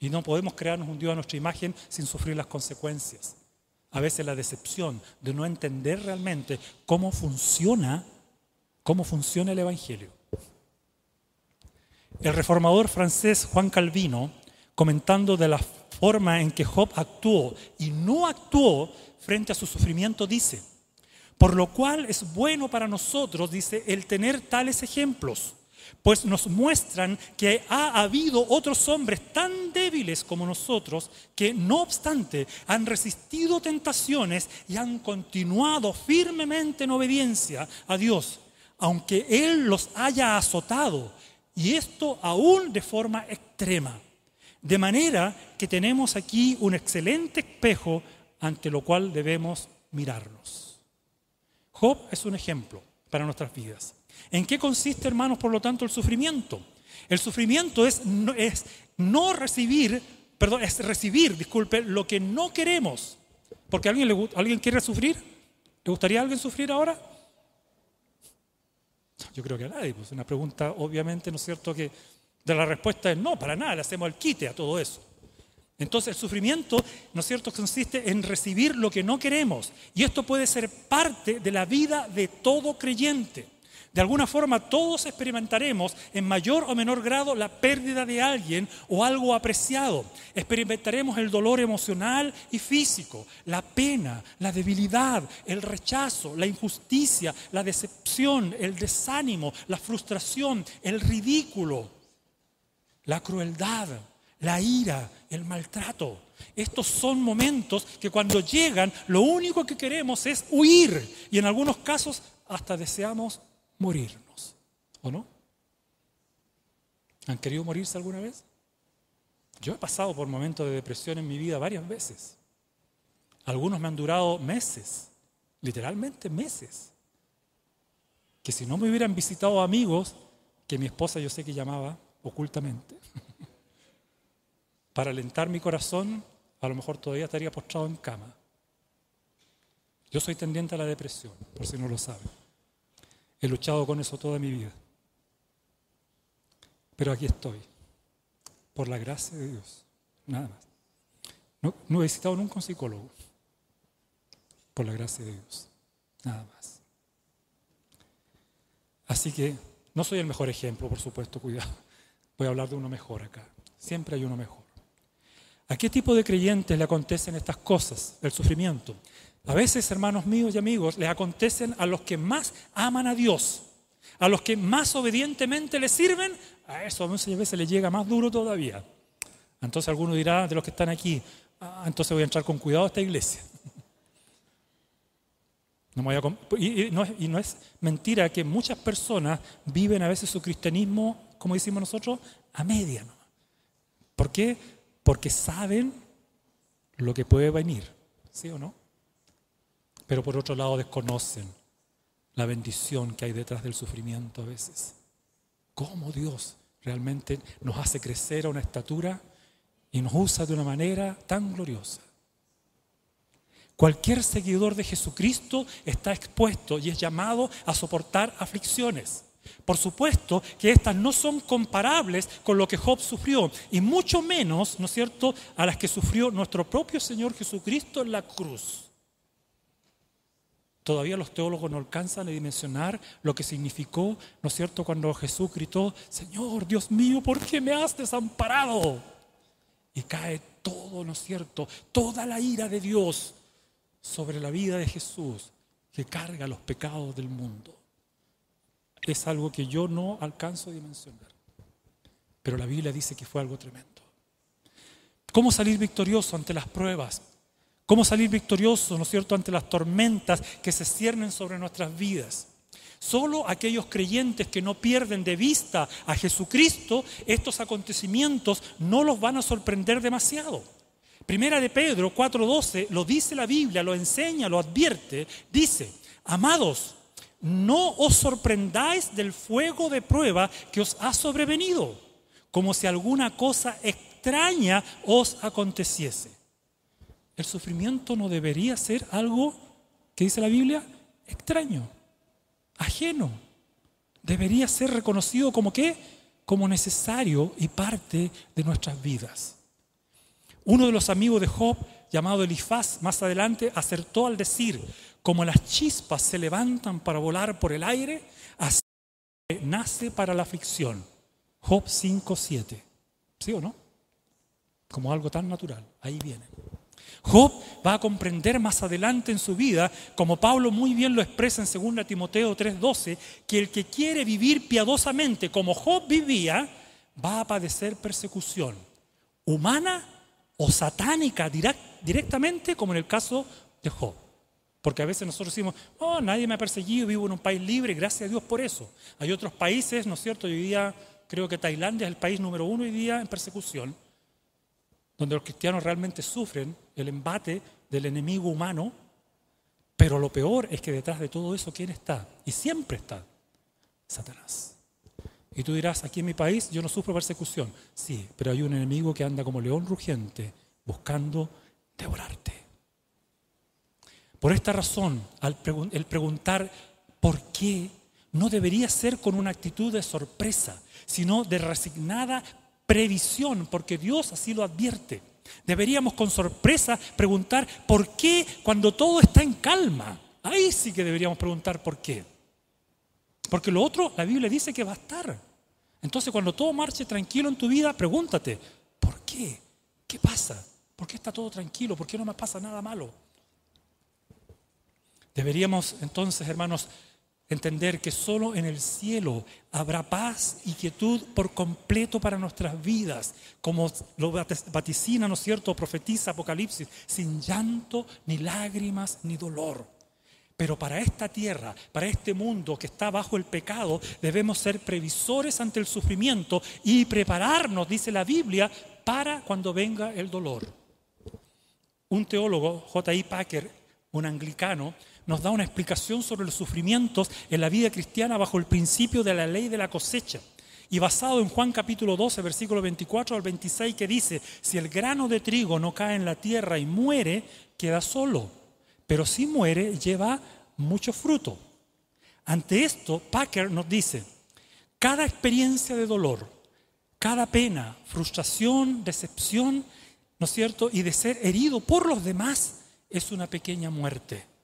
[0.00, 3.36] Y no podemos crearnos un Dios a nuestra imagen sin sufrir las consecuencias.
[3.90, 8.04] A veces la decepción de no entender realmente cómo funciona,
[8.82, 10.10] cómo funciona el Evangelio.
[12.20, 14.30] El reformador francés Juan Calvino,
[14.74, 20.26] comentando de la forma en que Job actuó y no actuó frente a su sufrimiento,
[20.26, 20.62] dice,
[21.38, 25.54] por lo cual es bueno para nosotros, dice, el tener tales ejemplos,
[26.02, 32.46] pues nos muestran que ha habido otros hombres tan débiles como nosotros que no obstante
[32.66, 38.40] han resistido tentaciones y han continuado firmemente en obediencia a Dios,
[38.78, 41.12] aunque Él los haya azotado
[41.54, 44.00] y esto aún de forma extrema.
[44.60, 48.02] De manera que tenemos aquí un excelente espejo
[48.40, 50.67] ante lo cual debemos mirarnos.
[51.80, 53.94] Job es un ejemplo para nuestras vidas.
[54.32, 56.60] ¿En qué consiste, hermanos, por lo tanto, el sufrimiento?
[57.08, 58.64] El sufrimiento es no, es
[58.96, 60.02] no recibir,
[60.36, 63.16] perdón, es recibir, disculpe, lo que no queremos.
[63.70, 65.16] Porque alguien, le, ¿alguien quiere sufrir?
[65.84, 67.00] ¿Le gustaría a alguien sufrir ahora?
[69.32, 69.94] Yo creo que a nadie.
[69.94, 71.72] Pues una pregunta, obviamente, ¿no es cierto?
[71.72, 71.90] Que
[72.44, 75.00] de la respuesta es no, para nada, le hacemos el quite a todo eso.
[75.78, 79.72] Entonces el sufrimiento, ¿no es cierto?, consiste en recibir lo que no queremos.
[79.94, 83.46] Y esto puede ser parte de la vida de todo creyente.
[83.92, 89.04] De alguna forma todos experimentaremos en mayor o menor grado la pérdida de alguien o
[89.04, 90.04] algo apreciado.
[90.34, 97.62] Experimentaremos el dolor emocional y físico, la pena, la debilidad, el rechazo, la injusticia, la
[97.62, 101.88] decepción, el desánimo, la frustración, el ridículo,
[103.04, 103.88] la crueldad,
[104.40, 106.20] la ira, el maltrato.
[106.54, 111.78] Estos son momentos que cuando llegan lo único que queremos es huir y en algunos
[111.78, 113.40] casos hasta deseamos
[113.78, 114.54] morirnos,
[115.02, 115.26] ¿o no?
[117.26, 118.44] ¿Han querido morirse alguna vez?
[119.60, 122.36] Yo he pasado por momentos de depresión en mi vida varias veces.
[123.44, 125.08] Algunos me han durado meses,
[125.60, 126.92] literalmente meses.
[128.42, 130.14] Que si no me hubieran visitado amigos,
[130.66, 132.96] que mi esposa yo sé que llamaba ocultamente,
[134.98, 136.24] para alentar mi corazón,
[136.60, 138.34] a lo mejor todavía estaría postrado en cama.
[140.10, 142.28] Yo soy tendiente a la depresión, por si no lo saben.
[143.40, 144.72] He luchado con eso toda mi vida.
[146.96, 147.60] Pero aquí estoy,
[148.74, 149.84] por la gracia de Dios,
[150.26, 150.66] nada más.
[151.88, 153.08] No, he visitado nunca un psicólogo,
[154.74, 155.68] por la gracia de Dios,
[156.24, 156.80] nada más.
[159.06, 159.56] Así que
[159.94, 161.70] no soy el mejor ejemplo, por supuesto, cuidado.
[162.36, 163.46] Voy a hablar de uno mejor acá.
[163.78, 164.67] Siempre hay uno mejor.
[165.68, 168.96] ¿A qué tipo de creyentes le acontecen estas cosas, el sufrimiento?
[169.46, 173.62] A veces, hermanos míos y amigos, les acontecen a los que más aman a Dios,
[174.18, 176.32] a los que más obedientemente le sirven,
[176.66, 178.82] a eso a veces les llega más duro todavía.
[179.60, 181.20] Entonces alguno dirá de los que están aquí,
[181.60, 183.42] ah, entonces voy a entrar con cuidado a esta iglesia.
[185.94, 186.14] No me
[186.60, 191.54] y, no es, no es mentira que muchas personas viven a veces su cristianismo, como
[191.54, 192.20] decimos nosotros,
[192.52, 193.04] a media.
[194.14, 194.56] ¿Por qué?
[195.08, 195.94] Porque saben
[196.98, 197.82] lo que puede venir,
[198.30, 198.74] ¿sí o no?
[200.06, 201.48] Pero por otro lado desconocen
[202.34, 204.96] la bendición que hay detrás del sufrimiento a veces.
[205.72, 209.18] Cómo Dios realmente nos hace crecer a una estatura
[209.90, 212.02] y nos usa de una manera tan gloriosa.
[213.76, 219.24] Cualquier seguidor de Jesucristo está expuesto y es llamado a soportar aflicciones.
[219.64, 224.78] Por supuesto que estas no son comparables con lo que Job sufrió, y mucho menos,
[224.78, 228.84] ¿no es cierto?, a las que sufrió nuestro propio Señor Jesucristo en la cruz.
[230.82, 235.52] Todavía los teólogos no alcanzan a dimensionar lo que significó, ¿no es cierto?, cuando Jesús
[235.52, 239.02] gritó, Señor, Dios mío, ¿por qué me has desamparado?
[239.92, 243.34] Y cae todo, ¿no es cierto?, toda la ira de Dios
[244.00, 245.50] sobre la vida de Jesús
[245.92, 247.74] que carga los pecados del mundo.
[249.08, 251.28] Es algo que yo no alcanzo a dimensionar.
[252.42, 254.02] Pero la Biblia dice que fue algo tremendo.
[255.32, 257.22] ¿Cómo salir victorioso ante las pruebas?
[257.86, 262.48] ¿Cómo salir victorioso, ¿no es cierto?, ante las tormentas que se ciernen sobre nuestras vidas.
[262.98, 269.38] Solo aquellos creyentes que no pierden de vista a Jesucristo, estos acontecimientos no los van
[269.38, 270.62] a sorprender demasiado.
[271.24, 275.26] Primera de Pedro 4:12 lo dice la Biblia, lo enseña, lo advierte.
[275.50, 275.92] Dice,
[276.24, 276.94] amados,
[277.40, 281.94] no os sorprendáis del fuego de prueba que os ha sobrevenido,
[282.50, 286.30] como si alguna cosa extraña os aconteciese.
[287.36, 289.54] El sufrimiento no debería ser algo,
[290.16, 290.82] que dice la Biblia,
[291.26, 291.88] extraño,
[292.76, 293.30] ajeno.
[294.22, 295.96] Debería ser reconocido como qué?
[296.44, 299.54] Como necesario y parte de nuestras vidas.
[300.64, 301.76] Uno de los amigos de Job,
[302.10, 304.80] llamado Elifaz, más adelante acertó al decir,
[305.22, 308.22] como las chispas se levantan para volar por el aire,
[308.58, 308.80] así
[309.62, 311.04] nace para la aflicción.
[311.60, 312.82] Job 5.7.
[313.40, 313.74] ¿Sí o no?
[314.90, 315.84] Como algo tan natural.
[316.00, 316.44] Ahí viene.
[317.22, 317.52] Job
[317.86, 321.96] va a comprender más adelante en su vida, como Pablo muy bien lo expresa en
[321.96, 326.68] 2 Timoteo 3:12, que el que quiere vivir piadosamente como Job vivía,
[327.22, 328.76] va a padecer persecución
[329.44, 330.06] humana
[330.56, 333.44] o satánica direct- directamente, como en el caso
[333.82, 334.14] de Job.
[334.80, 337.94] Porque a veces nosotros decimos, oh, nadie me ha perseguido, vivo en un país libre,
[337.94, 338.90] gracias a Dios por eso.
[339.18, 340.46] Hay otros países, ¿no es cierto?
[340.46, 340.94] Hoy día
[341.26, 343.94] creo que Tailandia es el país número uno hoy día en persecución
[345.18, 347.60] donde los cristianos realmente sufren el embate
[347.90, 348.92] del enemigo humano,
[349.96, 352.26] pero lo peor es que detrás de todo eso, ¿quién está?
[352.44, 353.24] Y siempre está
[354.06, 354.76] Satanás.
[355.56, 357.72] Y tú dirás, aquí en mi país yo no sufro persecución.
[357.92, 360.52] Sí, pero hay un enemigo que anda como león rugiente
[360.84, 361.50] buscando
[361.96, 362.52] devorarte.
[364.40, 365.22] Por esta razón,
[365.92, 366.70] el preguntar
[367.20, 367.90] por qué
[368.32, 372.42] no debería ser con una actitud de sorpresa, sino de resignada
[372.86, 375.20] previsión, porque Dios así lo advierte.
[375.66, 380.18] Deberíamos con sorpresa preguntar por qué cuando todo está en calma.
[380.42, 382.24] Ahí sí que deberíamos preguntar por qué.
[383.50, 385.38] Porque lo otro, la Biblia dice que va a estar.
[386.00, 388.58] Entonces, cuando todo marche tranquilo en tu vida, pregúntate,
[389.00, 389.58] ¿por qué?
[390.06, 390.64] ¿Qué pasa?
[390.94, 391.96] ¿Por qué está todo tranquilo?
[391.96, 393.10] ¿Por qué no me pasa nada malo?
[395.38, 396.88] Deberíamos entonces, hermanos,
[397.48, 403.34] entender que solo en el cielo habrá paz y quietud por completo para nuestras vidas,
[403.60, 409.86] como lo vaticina, ¿no es cierto?, profetiza Apocalipsis, sin llanto, ni lágrimas, ni dolor.
[410.56, 415.60] Pero para esta tierra, para este mundo que está bajo el pecado, debemos ser previsores
[415.60, 418.68] ante el sufrimiento y prepararnos, dice la Biblia,
[419.04, 420.66] para cuando venga el dolor.
[422.08, 423.22] Un teólogo, J.I.
[423.22, 423.70] Packer,
[424.10, 424.94] un anglicano,
[425.28, 429.34] nos da una explicación sobre los sufrimientos en la vida cristiana bajo el principio de
[429.34, 430.40] la ley de la cosecha.
[430.88, 435.28] Y basado en Juan capítulo 12, versículo 24 al 26, que dice, si el grano
[435.28, 437.44] de trigo no cae en la tierra y muere,
[437.76, 438.50] queda solo.
[439.06, 440.40] Pero si muere, lleva
[440.78, 441.58] mucho fruto.
[442.46, 444.24] Ante esto, Packer nos dice,
[444.98, 446.50] cada experiencia de dolor,
[447.18, 449.84] cada pena, frustración, decepción,
[450.38, 450.88] ¿no es cierto?
[450.90, 452.76] Y de ser herido por los demás
[453.10, 454.57] es una pequeña muerte.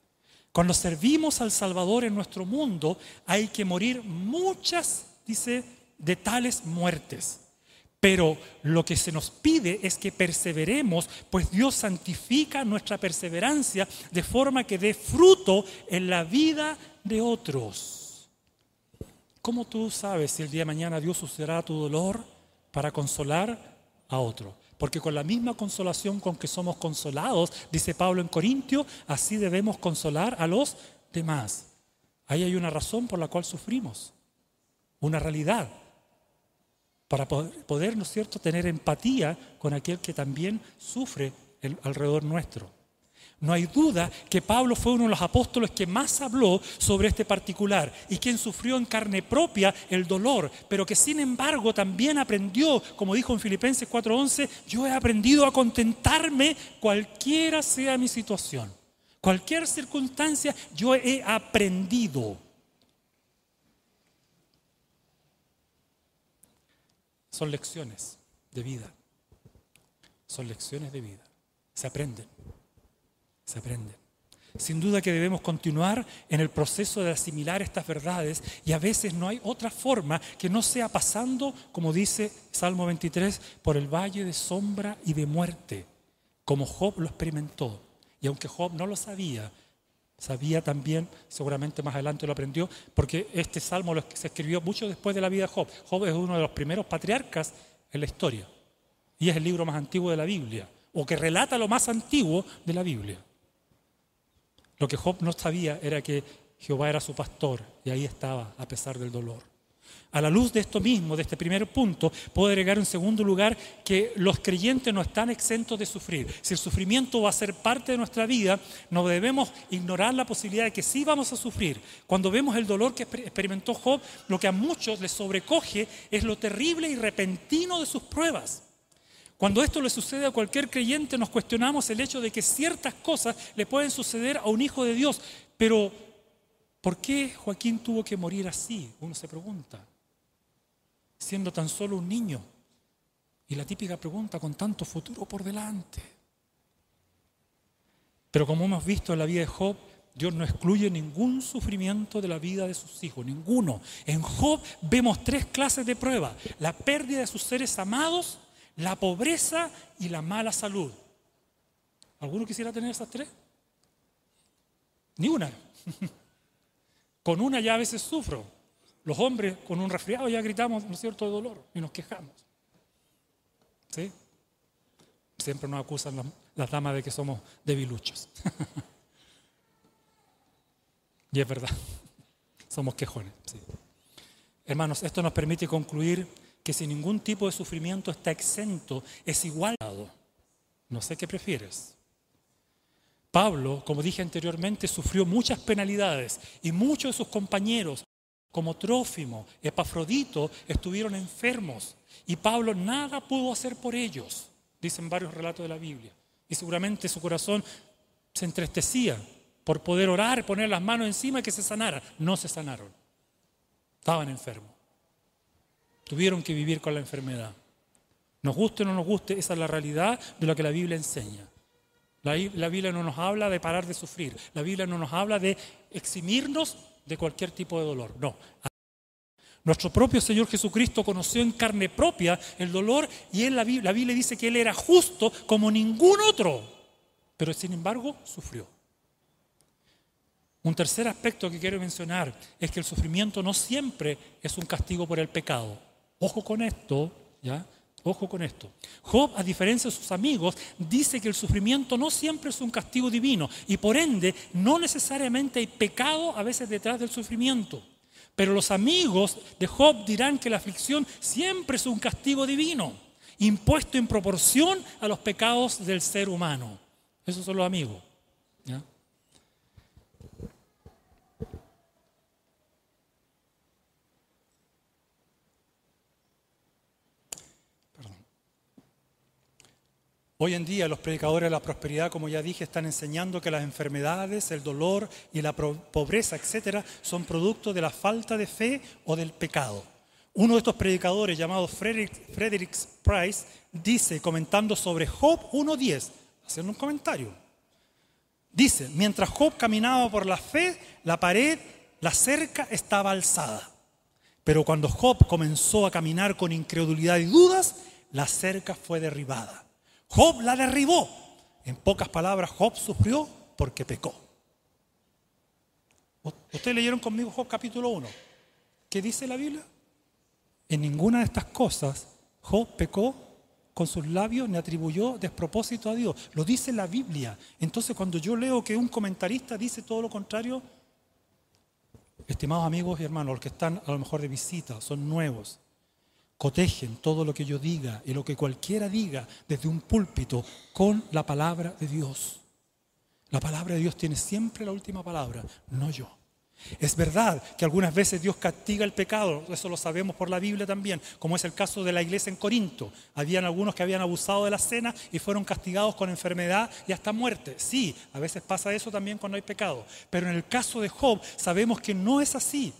[0.55, 5.65] Cuando servimos al Salvador en nuestro mundo, hay que morir muchas, dice,
[5.97, 7.41] de tales muertes.
[7.99, 14.23] Pero lo que se nos pide es que perseveremos, pues Dios santifica nuestra perseverancia de
[14.23, 18.29] forma que dé fruto en la vida de otros.
[19.41, 22.23] ¿Cómo tú sabes si el día de mañana Dios usará tu dolor
[22.71, 23.59] para consolar
[24.07, 24.55] a otro?
[24.77, 29.77] Porque con la misma consolación con que somos consolados, dice Pablo en Corintio, así debemos
[29.77, 30.75] consolar a los
[31.13, 31.67] demás.
[32.27, 34.13] Ahí hay una razón por la cual sufrimos,
[34.99, 35.69] una realidad,
[37.07, 41.31] para poder, ¿no es cierto?, tener empatía con aquel que también sufre
[41.83, 42.74] alrededor nuestro.
[43.41, 47.25] No hay duda que Pablo fue uno de los apóstoles que más habló sobre este
[47.25, 52.81] particular y quien sufrió en carne propia el dolor, pero que sin embargo también aprendió,
[52.95, 58.71] como dijo en Filipenses 4:11, yo he aprendido a contentarme cualquiera sea mi situación.
[59.19, 62.37] Cualquier circunstancia, yo he aprendido.
[67.31, 68.17] Son lecciones
[68.51, 68.93] de vida.
[70.25, 71.23] Son lecciones de vida.
[71.73, 72.34] Se aprenden
[73.45, 74.05] se aprende.
[74.57, 79.13] Sin duda que debemos continuar en el proceso de asimilar estas verdades y a veces
[79.13, 84.23] no hay otra forma que no sea pasando, como dice Salmo 23, por el valle
[84.23, 85.85] de sombra y de muerte,
[86.45, 87.81] como Job lo experimentó.
[88.21, 89.51] Y aunque Job no lo sabía,
[90.17, 95.21] sabía también, seguramente más adelante lo aprendió, porque este salmo se escribió mucho después de
[95.21, 95.67] la vida de Job.
[95.89, 97.53] Job es uno de los primeros patriarcas
[97.91, 98.47] en la historia
[99.19, 102.45] y es el libro más antiguo de la Biblia, o que relata lo más antiguo
[102.65, 103.17] de la Biblia.
[104.77, 106.23] Lo que Job no sabía era que
[106.59, 109.43] Jehová era su pastor y ahí estaba a pesar del dolor.
[110.11, 113.57] A la luz de esto mismo, de este primer punto, puedo agregar en segundo lugar
[113.83, 116.33] que los creyentes no están exentos de sufrir.
[116.41, 118.57] Si el sufrimiento va a ser parte de nuestra vida,
[118.89, 121.81] no debemos ignorar la posibilidad de que sí vamos a sufrir.
[122.07, 126.37] Cuando vemos el dolor que experimentó Job, lo que a muchos les sobrecoge es lo
[126.37, 128.64] terrible y repentino de sus pruebas.
[129.37, 133.35] Cuando esto le sucede a cualquier creyente, nos cuestionamos el hecho de que ciertas cosas
[133.55, 135.21] le pueden suceder a un hijo de Dios.
[135.57, 135.91] Pero,
[136.79, 138.91] ¿por qué Joaquín tuvo que morir así?
[139.01, 139.85] Uno se pregunta,
[141.17, 142.41] siendo tan solo un niño.
[143.47, 146.01] Y la típica pregunta, con tanto futuro por delante.
[148.31, 149.75] Pero como hemos visto en la vida de Job,
[150.13, 153.81] Dios no excluye ningún sufrimiento de la vida de sus hijos, ninguno.
[154.05, 156.35] En Job vemos tres clases de prueba.
[156.59, 158.39] La pérdida de sus seres amados,
[158.77, 160.91] la pobreza y la mala salud.
[162.19, 163.27] ¿Alguno quisiera tener esas tres?
[165.17, 165.51] Ni una.
[167.23, 168.43] con una ya a veces sufro.
[169.03, 172.33] Los hombres con un resfriado ya gritamos, ¿no es cierto?, de dolor y nos quejamos.
[173.89, 174.11] ¿Sí?
[175.37, 178.29] Siempre nos acusan las, damas de que somos debiluchos.
[181.31, 181.69] y es verdad,
[182.67, 183.31] somos quejones.
[184.65, 186.27] Hermanos, esto nos permite concluir
[186.65, 189.75] que sin ningún tipo de sufrimiento está exento, es igual.
[190.89, 191.93] No sé qué prefieres.
[193.29, 198.03] Pablo, como dije anteriormente, sufrió muchas penalidades y muchos de sus compañeros,
[198.49, 204.47] como Trófimo, Epafrodito, estuvieron enfermos y Pablo nada pudo hacer por ellos,
[204.81, 206.11] dicen varios relatos de la Biblia.
[206.49, 207.63] Y seguramente su corazón
[208.33, 209.21] se entristecía
[209.63, 212.01] por poder orar, poner las manos encima y que se sanara.
[212.17, 212.91] No se sanaron.
[213.99, 214.74] Estaban enfermos.
[216.05, 217.53] Tuvieron que vivir con la enfermedad.
[218.41, 220.95] Nos guste o no nos guste, esa es la realidad de lo que la Biblia
[220.95, 221.45] enseña.
[222.25, 224.35] La, Biblia no nos habla de parar de sufrir.
[224.53, 225.55] La Biblia no nos habla de
[225.91, 228.15] eximirnos de cualquier tipo de dolor.
[228.19, 228.35] No.
[229.63, 234.15] Nuestro propio Señor Jesucristo conoció en carne propia el dolor y en la, la Biblia
[234.15, 236.63] dice que Él era justo como ningún otro.
[237.37, 238.67] Pero sin embargo sufrió.
[240.63, 245.05] Un tercer aspecto que quiero mencionar es que el sufrimiento no siempre es un castigo
[245.05, 245.79] por el pecado.
[246.19, 247.65] Ojo con esto, ¿ya?
[248.03, 248.69] Ojo con esto.
[249.01, 253.09] Job, a diferencia de sus amigos, dice que el sufrimiento no siempre es un castigo
[253.09, 257.81] divino y por ende no necesariamente hay pecado a veces detrás del sufrimiento.
[258.35, 262.93] Pero los amigos de Job dirán que la aflicción siempre es un castigo divino,
[263.39, 266.77] impuesto en proporción a los pecados del ser humano.
[267.25, 268.03] Esos son los amigos.
[268.65, 268.83] ¿ya?
[280.37, 283.63] Hoy en día los predicadores de la prosperidad, como ya dije, están enseñando que las
[283.63, 289.15] enfermedades, el dolor y la pobreza, etcétera, son producto de la falta de fe o
[289.15, 289.81] del pecado.
[290.33, 296.09] Uno de estos predicadores, llamado Frederick, Price, dice, comentando sobre Job 1.10,
[296.45, 297.33] haciendo un comentario,
[298.51, 301.57] dice, mientras Job caminaba por la fe, la pared,
[302.01, 303.71] la cerca estaba alzada.
[304.43, 307.77] Pero cuando Job comenzó a caminar con incredulidad y dudas,
[308.11, 309.64] la cerca fue derribada.
[310.15, 311.09] Job la derribó.
[311.65, 314.13] En pocas palabras, Job sufrió porque pecó.
[316.23, 318.07] Ustedes leyeron conmigo Job capítulo 1.
[318.89, 319.63] ¿Qué dice la Biblia?
[320.69, 322.07] En ninguna de estas cosas
[322.41, 323.13] Job pecó
[323.73, 326.29] con sus labios ni atribuyó despropósito a Dios.
[326.33, 327.37] Lo dice la Biblia.
[327.59, 330.61] Entonces cuando yo leo que un comentarista dice todo lo contrario,
[332.25, 335.59] estimados amigos y hermanos, los que están a lo mejor de visita, son nuevos,
[336.37, 341.03] cotejen todo lo que yo diga y lo que cualquiera diga desde un púlpito con
[341.11, 342.39] la palabra de Dios.
[343.29, 346.09] La palabra de Dios tiene siempre la última palabra, no yo.
[346.79, 350.65] Es verdad que algunas veces Dios castiga el pecado, eso lo sabemos por la Biblia
[350.65, 352.91] también, como es el caso de la iglesia en Corinto.
[353.13, 357.11] Habían algunos que habían abusado de la cena y fueron castigados con enfermedad y hasta
[357.11, 357.55] muerte.
[357.57, 359.85] Sí, a veces pasa eso también cuando hay pecado.
[360.09, 362.73] Pero en el caso de Job sabemos que no es así.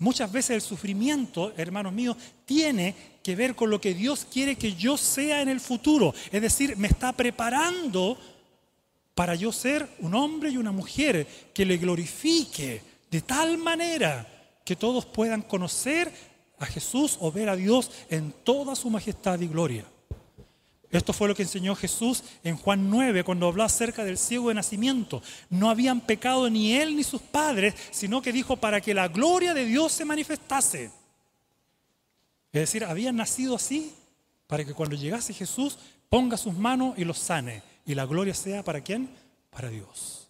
[0.00, 4.74] Muchas veces el sufrimiento, hermanos míos, tiene que ver con lo que Dios quiere que
[4.74, 6.14] yo sea en el futuro.
[6.30, 8.18] Es decir, me está preparando
[9.14, 12.80] para yo ser un hombre y una mujer que le glorifique
[13.10, 14.26] de tal manera
[14.64, 16.12] que todos puedan conocer
[16.58, 19.84] a Jesús o ver a Dios en toda su majestad y gloria.
[20.90, 24.54] Esto fue lo que enseñó Jesús en Juan 9 cuando habló acerca del ciego de
[24.54, 25.22] nacimiento.
[25.50, 29.52] No habían pecado ni él ni sus padres, sino que dijo para que la gloria
[29.52, 30.90] de Dios se manifestase.
[32.52, 33.92] Es decir, habían nacido así
[34.46, 35.78] para que cuando llegase Jesús
[36.08, 37.62] ponga sus manos y los sane.
[37.84, 39.10] Y la gloria sea para quién?
[39.50, 40.28] Para Dios.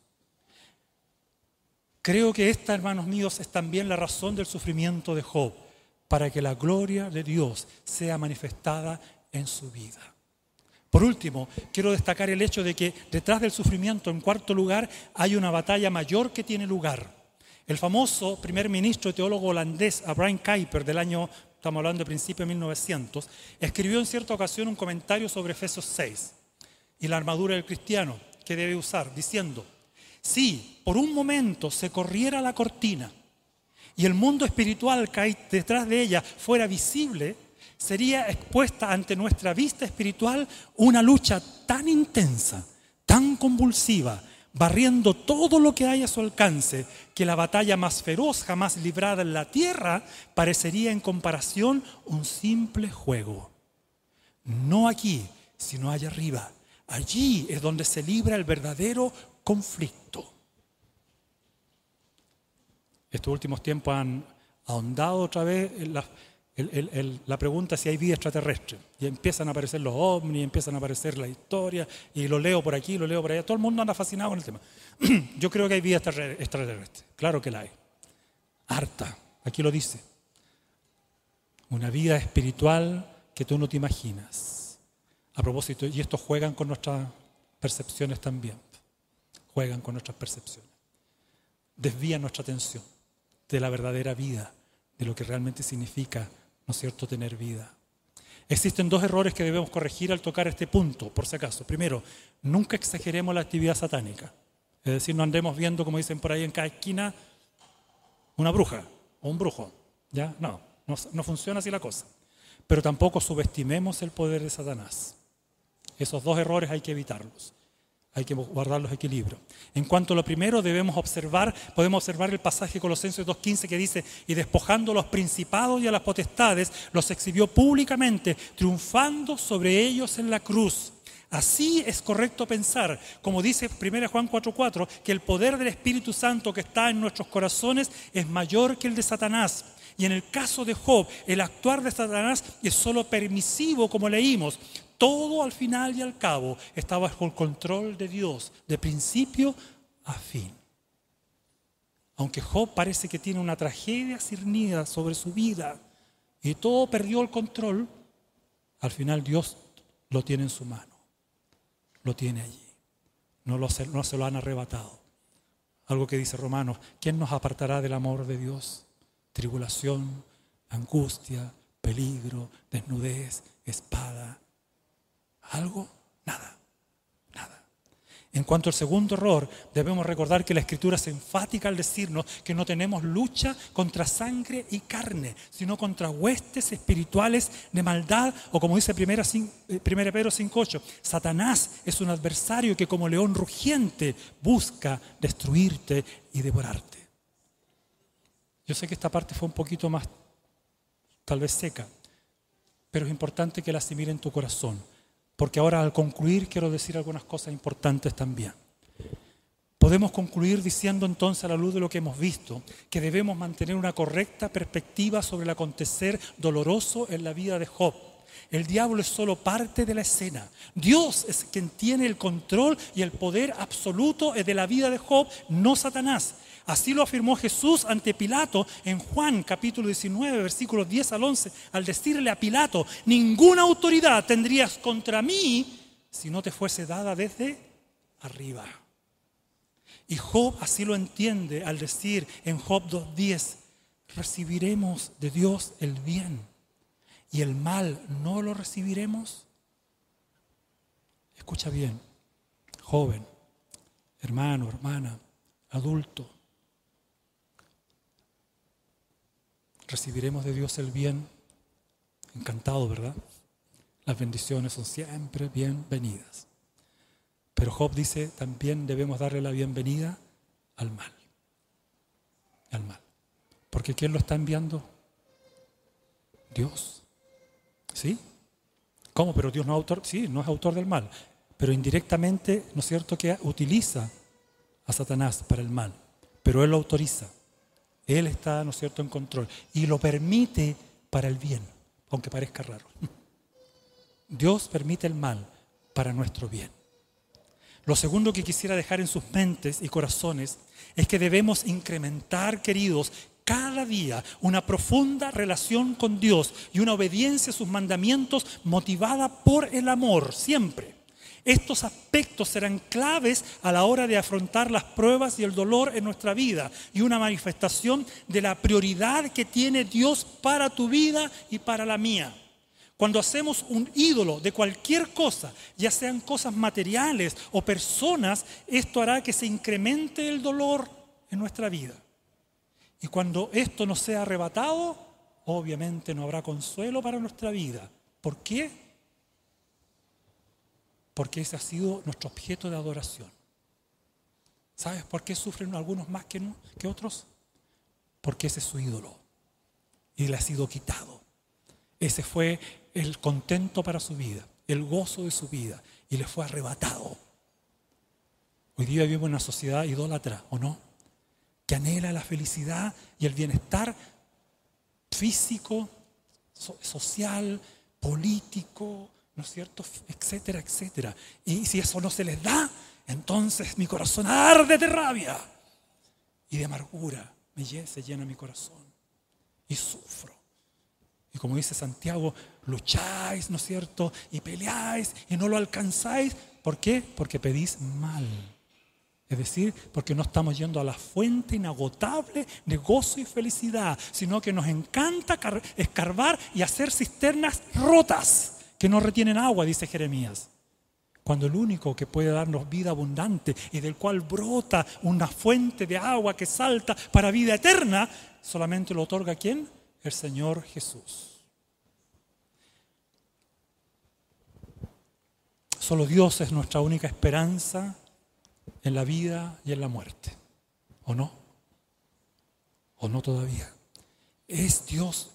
[2.03, 5.53] Creo que esta, hermanos míos, es también la razón del sufrimiento de Job,
[6.09, 9.01] para que la gloria de Dios sea manifestada
[9.31, 10.15] en su vida.
[10.91, 15.37] Por último, quiero destacar el hecho de que detrás del sufrimiento, en cuarto lugar, hay
[15.37, 17.15] una batalla mayor que tiene lugar.
[17.67, 22.55] El famoso primer ministro teólogo holandés, Abraham Kuyper, del año, estamos hablando de principio de
[22.55, 23.29] 1900,
[23.61, 26.33] escribió en cierta ocasión un comentario sobre Efesios 6
[27.01, 29.67] y la armadura del cristiano que debe usar, diciendo,
[30.23, 33.13] si por un momento se corriera la cortina
[33.95, 37.37] y el mundo espiritual que hay detrás de ella fuera visible,
[37.77, 42.65] sería expuesta ante nuestra vista espiritual una lucha tan intensa,
[43.07, 48.43] tan convulsiva, barriendo todo lo que hay a su alcance, que la batalla más feroz
[48.43, 50.05] jamás librada en la tierra
[50.35, 53.51] parecería en comparación un simple juego.
[54.45, 56.51] No aquí, sino allá arriba.
[56.87, 59.13] Allí es donde se libra el verdadero
[59.45, 60.33] conflicto.
[63.11, 64.25] Estos últimos tiempos han
[64.67, 65.95] ahondado otra vez en
[67.39, 68.79] pregunta si hay vida extraterrestre.
[69.01, 72.75] Y empiezan a aparecer los ovnis, empiezan a aparecer la historia, y lo leo por
[72.75, 73.45] aquí, lo leo por allá.
[73.45, 74.61] Todo el mundo anda fascinado con el tema.
[75.39, 77.07] Yo creo que hay vida extraterrestre.
[77.17, 77.71] Claro que la hay.
[78.69, 79.17] Harta.
[79.45, 80.01] Aquí lo dice.
[81.71, 84.79] Una vida espiritual que tú no te imaginas.
[85.35, 87.09] A propósito, y estos juegan con nuestras
[87.61, 88.55] percepciones también
[89.59, 90.71] juegan con nuestras percepciones.
[91.75, 92.85] Desvían nuestra atención
[93.49, 94.53] de la verdadera vida,
[94.97, 96.31] de lo que realmente significa,
[96.69, 97.75] ¿no es cierto?, tener vida.
[98.47, 101.67] Existen dos errores que debemos corregir al tocar este punto, por si acaso.
[101.67, 102.03] Primero,
[102.43, 104.33] nunca exageremos la actividad satánica.
[104.85, 107.15] Es decir, no andemos viendo, como dicen por ahí en cada esquina,
[108.37, 108.85] una bruja
[109.21, 109.73] o un brujo.
[110.11, 110.35] ¿Ya?
[110.39, 112.07] No, no, no funciona así la cosa.
[112.67, 115.17] Pero tampoco subestimemos el poder de Satanás.
[115.99, 117.55] Esos dos errores hay que evitarlos
[118.15, 119.41] hay que guardar los equilibrios.
[119.75, 124.05] En cuanto a lo primero, debemos observar, podemos observar el pasaje Colosenses 2.15 que dice,
[124.27, 130.19] y despojando a los principados y a las potestades, los exhibió públicamente, triunfando sobre ellos
[130.19, 130.93] en la cruz.
[131.31, 136.55] Así es correcto pensar, como dice 1 Juan 4.4, que el poder del Espíritu Santo
[136.55, 139.65] que está en nuestros corazones es mayor que el de Satanás.
[139.99, 144.59] Y en el caso de Job, el actuar de Satanás es solo permisivo, como leímos,
[144.99, 149.55] todo al final y al cabo está bajo el control de Dios, de principio
[150.05, 150.53] a fin.
[152.17, 155.81] Aunque Job parece que tiene una tragedia cernida sobre su vida
[156.43, 157.89] y todo perdió el control,
[158.81, 159.57] al final Dios
[160.11, 160.99] lo tiene en su mano,
[162.03, 162.67] lo tiene allí,
[163.45, 164.99] no, no se lo han arrebatado.
[165.87, 168.87] Algo que dice Romanos, ¿quién nos apartará del amor de Dios?
[169.33, 170.25] Tribulación,
[170.69, 174.39] angustia, peligro, desnudez, espada,
[175.51, 175.89] ¿Algo?
[176.27, 176.57] Nada.
[177.35, 177.65] Nada.
[178.33, 182.55] En cuanto al segundo error, debemos recordar que la Escritura es enfática al decirnos que
[182.55, 188.77] no tenemos lucha contra sangre y carne, sino contra huestes espirituales de maldad, o como
[188.77, 196.05] dice 1 eh, Pedro 5.8, Satanás es un adversario que como león rugiente busca destruirte
[196.35, 196.99] y devorarte.
[198.67, 200.07] Yo sé que esta parte fue un poquito más,
[201.25, 201.89] tal vez seca,
[202.91, 204.79] pero es importante que la asimile en tu corazón
[205.39, 208.53] porque ahora al concluir quiero decir algunas cosas importantes también.
[209.79, 212.61] Podemos concluir diciendo entonces a la luz de lo que hemos visto
[212.91, 217.95] que debemos mantener una correcta perspectiva sobre el acontecer doloroso en la vida de Job.
[218.51, 220.49] El diablo es solo parte de la escena.
[220.75, 225.29] Dios es quien tiene el control y el poder absoluto de la vida de Job,
[225.51, 226.35] no Satanás.
[226.69, 231.83] Así lo afirmó Jesús ante Pilato en Juan capítulo 19, versículos 10 al 11, al
[231.83, 237.59] decirle a Pilato, ninguna autoridad tendrías contra mí si no te fuese dada desde
[238.21, 238.67] arriba.
[240.09, 243.57] Y Job así lo entiende al decir en Job 2.10,
[244.15, 246.39] recibiremos de Dios el bien
[247.31, 249.47] y el mal no lo recibiremos.
[251.35, 251.99] Escucha bien,
[252.83, 253.25] joven,
[254.21, 255.19] hermano, hermana,
[255.71, 256.38] adulto.
[259.89, 261.27] Recibiremos de Dios el bien.
[262.37, 263.15] Encantado, ¿verdad?
[264.05, 266.47] Las bendiciones son siempre bienvenidas.
[267.55, 270.19] Pero Job dice, también debemos darle la bienvenida
[270.77, 271.13] al mal.
[272.71, 273.01] Al mal.
[273.71, 274.87] Porque ¿quién lo está enviando?
[276.55, 277.03] Dios.
[277.95, 278.19] ¿Sí?
[279.15, 279.35] ¿Cómo?
[279.35, 280.03] Pero Dios no es autor.
[280.05, 281.11] Sí, no es autor del mal.
[281.57, 283.17] Pero indirectamente, ¿no es cierto?
[283.17, 284.09] Que utiliza
[284.87, 285.95] a Satanás para el mal.
[286.43, 287.27] Pero Él lo autoriza.
[288.09, 289.47] Él está, ¿no es cierto?, en control.
[289.75, 290.75] Y lo permite
[291.11, 291.63] para el bien,
[292.11, 292.87] aunque parezca raro.
[294.29, 295.47] Dios permite el mal
[295.95, 296.71] para nuestro bien.
[297.85, 300.59] Lo segundo que quisiera dejar en sus mentes y corazones
[300.97, 303.13] es que debemos incrementar, queridos,
[303.45, 309.75] cada día una profunda relación con Dios y una obediencia a sus mandamientos motivada por
[309.75, 310.98] el amor, siempre.
[311.49, 316.05] Estos aspectos serán claves a la hora de afrontar las pruebas y el dolor en
[316.05, 321.59] nuestra vida y una manifestación de la prioridad que tiene Dios para tu vida y
[321.59, 322.37] para la mía.
[322.99, 329.23] Cuando hacemos un ídolo de cualquier cosa, ya sean cosas materiales o personas, esto hará
[329.23, 330.87] que se incremente el dolor
[331.31, 331.95] en nuestra vida.
[333.01, 334.99] Y cuando esto nos sea arrebatado,
[335.47, 337.91] obviamente no habrá consuelo para nuestra vida.
[338.21, 338.88] ¿Por qué?
[341.19, 343.29] Porque ese ha sido nuestro objeto de adoración.
[344.77, 346.41] ¿Sabes por qué sufren algunos más que,
[346.87, 347.27] otros?
[348.21, 349.17] Porque ese es su ídolo
[350.15, 351.21] y le ha sido quitado.
[351.99, 352.61] Ese fue
[352.95, 357.19] el contento para su vida, el gozo de su vida, y le fue arrebatado.
[358.77, 360.79] Hoy día vivimos en una sociedad idólatra, ¿o no?
[361.67, 363.93] Que anhela la felicidad y el bienestar
[365.11, 365.89] físico,
[366.55, 367.61] social,
[367.99, 369.85] político, ¿no es cierto?
[370.09, 371.15] Etcétera, etcétera.
[371.45, 372.69] Y si eso no se les da,
[373.07, 375.39] entonces mi corazón arde de rabia
[376.51, 377.33] y de amargura.
[377.55, 378.83] Me se llena mi corazón
[379.69, 380.33] y sufro.
[381.33, 382.35] Y como dice Santiago,
[382.67, 384.13] lucháis, ¿no es cierto?
[384.33, 386.35] Y peleáis y no lo alcanzáis.
[386.61, 387.01] ¿Por qué?
[387.01, 388.27] Porque pedís mal.
[389.29, 394.41] Es decir, porque no estamos yendo a la fuente inagotable de gozo y felicidad, sino
[394.41, 395.39] que nos encanta
[395.77, 400.49] escarbar y hacer cisternas rotas que no retienen agua, dice Jeremías.
[401.25, 405.99] Cuando el único que puede darnos vida abundante y del cual brota una fuente de
[405.99, 408.09] agua que salta para vida eterna,
[408.41, 409.69] solamente lo otorga quién?
[410.03, 411.35] El Señor Jesús.
[415.79, 417.97] Solo Dios es nuestra única esperanza
[418.83, 420.33] en la vida y en la muerte.
[421.05, 421.31] ¿O no?
[422.97, 423.71] ¿O no todavía?
[424.47, 425.31] ¿Es Dios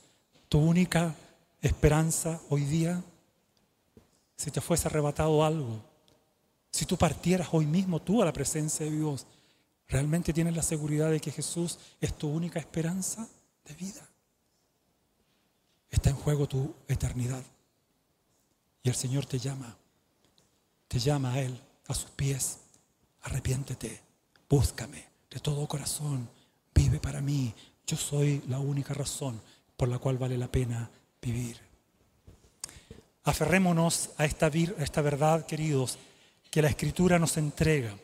[0.49, 1.15] tu única
[1.61, 3.03] esperanza hoy día?
[4.43, 5.79] Si te fuese arrebatado algo,
[6.69, 9.25] si tú partieras hoy mismo tú a la presencia de Dios,
[9.87, 13.25] ¿realmente tienes la seguridad de que Jesús es tu única esperanza
[13.63, 14.09] de vida?
[15.89, 17.43] Está en juego tu eternidad.
[18.81, 19.77] Y el Señor te llama
[20.89, 22.59] te llama a Él, a sus pies.
[23.21, 23.99] Arrepiéntete,
[24.49, 26.29] búscame de todo corazón,
[26.75, 27.51] vive para mí.
[27.87, 29.41] Yo soy la única razón
[29.77, 31.72] por la cual vale la pena vivir.
[33.23, 35.97] Aferrémonos a esta, esta verdad, queridos,
[36.51, 37.95] que la Escritura nos entrega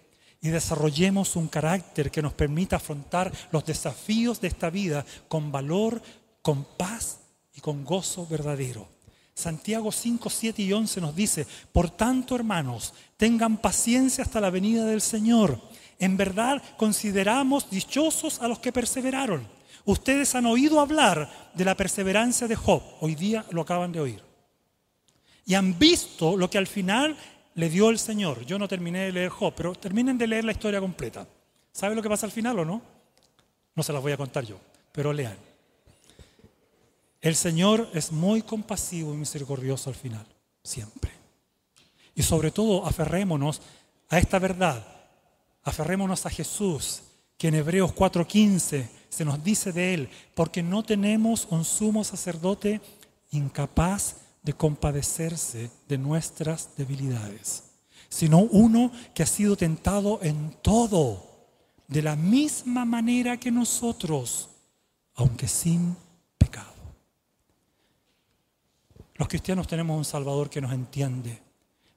[0.41, 6.01] y desarrollemos un carácter que nos permita afrontar los desafíos de esta vida con valor,
[6.41, 7.20] con paz
[7.53, 8.88] y con gozo verdadero.
[9.34, 14.86] Santiago 5, 7 y 11 nos dice, por tanto hermanos, tengan paciencia hasta la venida
[14.86, 15.59] del Señor.
[15.97, 19.47] En verdad consideramos dichosos a los que perseveraron.
[19.84, 24.28] Ustedes han oído hablar de la perseverancia de Job, hoy día lo acaban de oír.
[25.49, 27.17] Y han visto lo que al final
[27.55, 28.45] le dio el Señor.
[28.45, 31.25] Yo no terminé de leer Job, pero terminen de leer la historia completa.
[31.71, 32.79] ¿Sabe lo que pasa al final o no?
[33.73, 34.59] No se las voy a contar yo,
[34.91, 35.35] pero lean.
[37.19, 40.23] El Señor es muy compasivo y misericordioso al final,
[40.63, 41.09] siempre.
[42.13, 43.59] Y sobre todo, aferrémonos
[44.09, 44.85] a esta verdad.
[45.63, 47.01] Aferrémonos a Jesús,
[47.39, 52.81] que en Hebreos 4:15 se nos dice de Él, porque no tenemos un sumo sacerdote
[53.31, 57.63] incapaz de compadecerse de nuestras debilidades,
[58.09, 61.27] sino uno que ha sido tentado en todo,
[61.87, 64.49] de la misma manera que nosotros,
[65.15, 65.95] aunque sin
[66.37, 66.73] pecado.
[69.15, 71.41] Los cristianos tenemos un Salvador que nos entiende,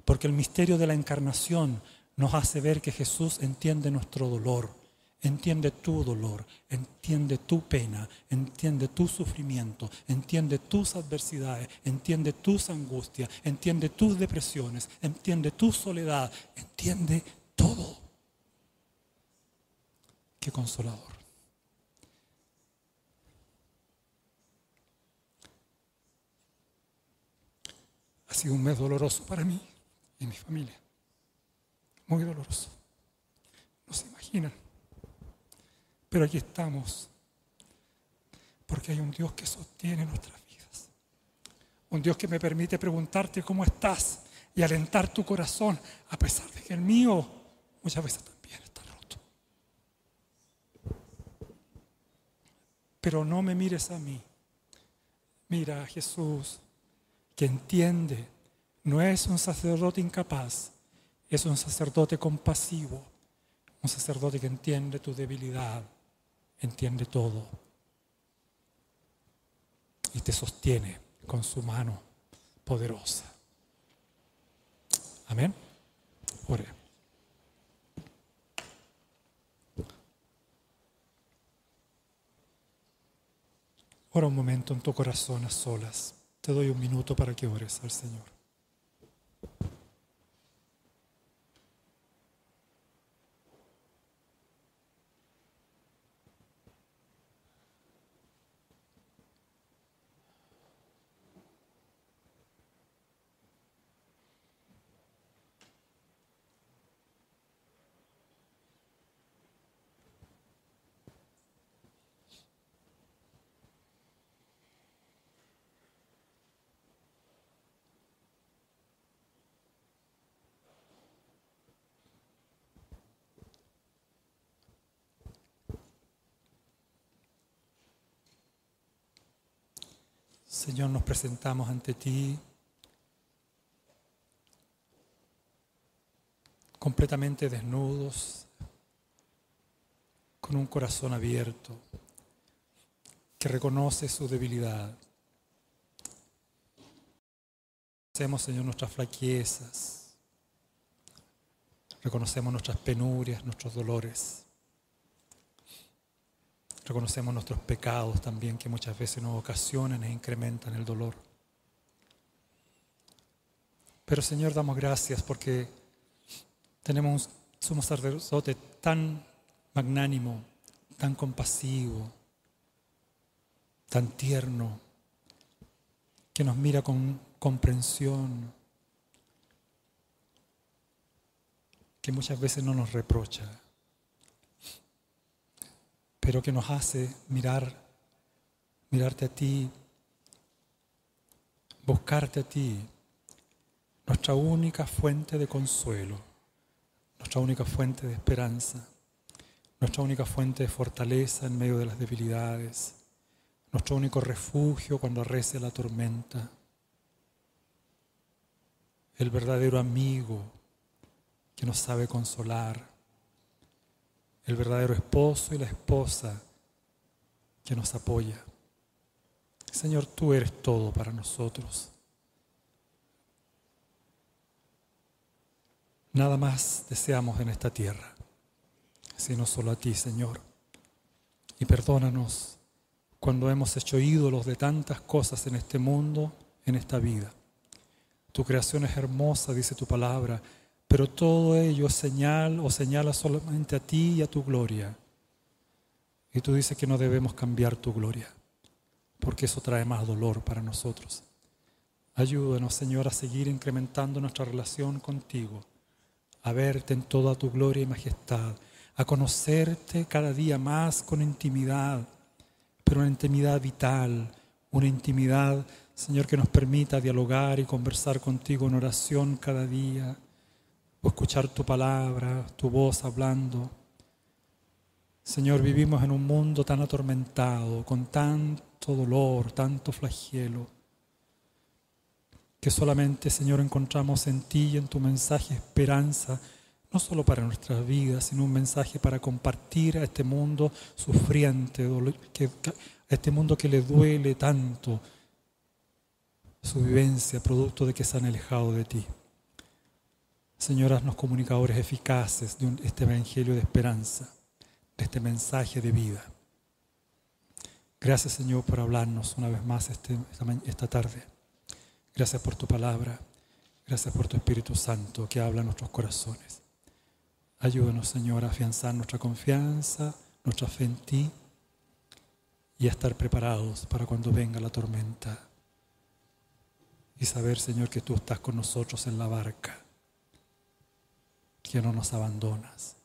[0.05, 1.81] porque el misterio de la encarnación
[2.17, 4.71] nos hace ver que Jesús entiende nuestro dolor,
[5.23, 13.31] entiende tu dolor, entiende tu pena, entiende tu sufrimiento, entiende tus adversidades, entiende tus angustias,
[13.45, 17.23] entiende tus depresiones, entiende tu soledad, entiende
[17.55, 17.99] todo.
[20.41, 21.13] Qué consolador.
[28.27, 29.61] Ha sido un mes doloroso para mí
[30.19, 30.77] y mi familia.
[32.09, 32.71] Muy doloroso.
[33.87, 34.62] No se imaginan.
[36.13, 37.09] Pero aquí estamos.
[38.67, 40.91] Porque hay un Dios que sostiene nuestras vidas.
[41.89, 44.21] Un Dios que me permite preguntarte cómo estás
[44.55, 47.27] y alentar tu corazón, a pesar de que el mío
[47.83, 49.17] muchas veces también está roto.
[53.01, 54.21] Pero no me mires a mí.
[55.49, 56.61] Mira a Jesús,
[57.35, 58.29] que entiende,
[58.85, 60.73] no es un sacerdote incapaz,
[61.31, 63.03] es un sacerdote compasivo,
[63.81, 65.83] un sacerdote que entiende tu debilidad,
[66.63, 67.47] entiende todo
[70.15, 72.01] y te sostiene con su mano
[72.65, 73.25] poderosa.
[75.29, 75.55] Amén.
[76.49, 76.67] Ore.
[84.15, 86.15] Ora un momento en tu corazón a solas.
[86.43, 88.43] Te doy un minuto para que ores al Señor.
[130.63, 132.39] Señor, presentamos ante ti
[136.79, 138.47] completamente desnudos,
[140.41, 141.79] con un corazón abierto,
[143.39, 144.93] que reconoce su debilidad.
[148.09, 150.17] Reconocemos, Señor, nuestras flaquezas,
[152.03, 154.45] reconocemos nuestras penurias, nuestros dolores.
[156.85, 161.15] Reconocemos nuestros pecados también que muchas veces nos ocasionan e incrementan el dolor.
[164.05, 165.69] Pero Señor, damos gracias porque
[166.83, 169.25] tenemos un sumo sacerdote tan
[169.75, 170.43] magnánimo,
[170.97, 172.11] tan compasivo,
[173.89, 174.81] tan tierno,
[176.33, 178.53] que nos mira con comprensión,
[182.01, 183.62] que muchas veces no nos reprocha
[186.25, 187.75] pero que nos hace mirar,
[188.91, 189.69] mirarte a ti,
[191.85, 192.79] buscarte a ti,
[194.07, 196.17] nuestra única fuente de consuelo,
[197.19, 198.87] nuestra única fuente de esperanza,
[199.81, 202.95] nuestra única fuente de fortaleza en medio de las debilidades,
[203.73, 206.49] nuestro único refugio cuando arrece la tormenta,
[209.19, 210.41] el verdadero amigo
[211.57, 212.92] que nos sabe consolar
[214.47, 216.41] el verdadero esposo y la esposa
[217.65, 218.43] que nos apoya.
[219.71, 221.89] Señor, tú eres todo para nosotros.
[226.13, 228.15] Nada más deseamos en esta tierra,
[229.17, 230.41] sino solo a ti, Señor.
[231.59, 232.59] Y perdónanos
[233.19, 236.33] cuando hemos hecho ídolos de tantas cosas en este mundo,
[236.67, 237.33] en esta vida.
[238.33, 240.43] Tu creación es hermosa, dice tu palabra,
[240.93, 244.95] pero todo ello señal o señala solamente a ti y a tu gloria.
[246.35, 248.29] Y tú dices que no debemos cambiar tu gloria,
[249.19, 251.23] porque eso trae más dolor para nosotros.
[252.15, 255.65] Ayúdanos, Señor, a seguir incrementando nuestra relación contigo,
[256.43, 258.55] a verte en toda tu gloria y majestad,
[258.95, 262.07] a conocerte cada día más con intimidad,
[262.85, 264.31] pero una intimidad vital,
[264.71, 265.65] una intimidad,
[265.95, 270.19] Señor, que nos permita dialogar y conversar contigo en oración cada día
[271.03, 273.71] o escuchar tu palabra, tu voz hablando.
[275.23, 280.67] Señor, vivimos en un mundo tan atormentado, con tanto dolor, tanto flagelo,
[282.61, 286.41] que solamente, Señor, encontramos en ti y en tu mensaje esperanza
[286.93, 293.15] no solo para nuestras vidas, sino un mensaje para compartir a este mundo sufriente, a
[293.15, 295.01] este mundo que le duele tanto
[296.63, 299.07] su vivencia, producto de que se han alejado de ti.
[300.63, 304.33] Señor, haznos comunicadores eficaces de este evangelio de esperanza,
[304.97, 306.25] de este mensaje de vida.
[308.01, 310.17] Gracias, Señor, por hablarnos una vez más este,
[310.65, 311.25] esta tarde.
[312.15, 313.19] Gracias por tu palabra.
[313.89, 316.63] Gracias por tu Espíritu Santo que habla en nuestros corazones.
[317.59, 321.29] Ayúdanos, Señor, a afianzar nuestra confianza, nuestra fe en ti
[322.79, 325.41] y a estar preparados para cuando venga la tormenta.
[327.19, 329.82] Y saber, Señor, que tú estás con nosotros en la barca,
[331.63, 332.97] que no nos abandonas,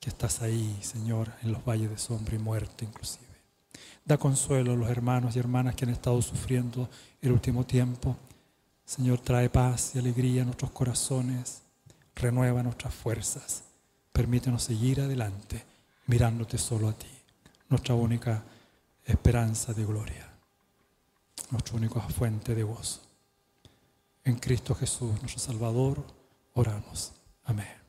[0.00, 3.26] que estás ahí, Señor, en los valles de sombra y muerte inclusive.
[4.04, 6.88] Da consuelo a los hermanos y hermanas que han estado sufriendo
[7.20, 8.16] el último tiempo.
[8.84, 11.62] Señor, trae paz y alegría a nuestros corazones
[12.20, 13.62] renueva nuestras fuerzas,
[14.12, 15.64] permítenos seguir adelante
[16.06, 17.08] mirándote solo a ti,
[17.68, 18.42] nuestra única
[19.04, 20.28] esperanza de gloria,
[21.50, 23.00] nuestra única fuente de gozo.
[24.24, 26.04] En Cristo Jesús, nuestro Salvador,
[26.60, 27.14] oramos.
[27.44, 27.79] Amén.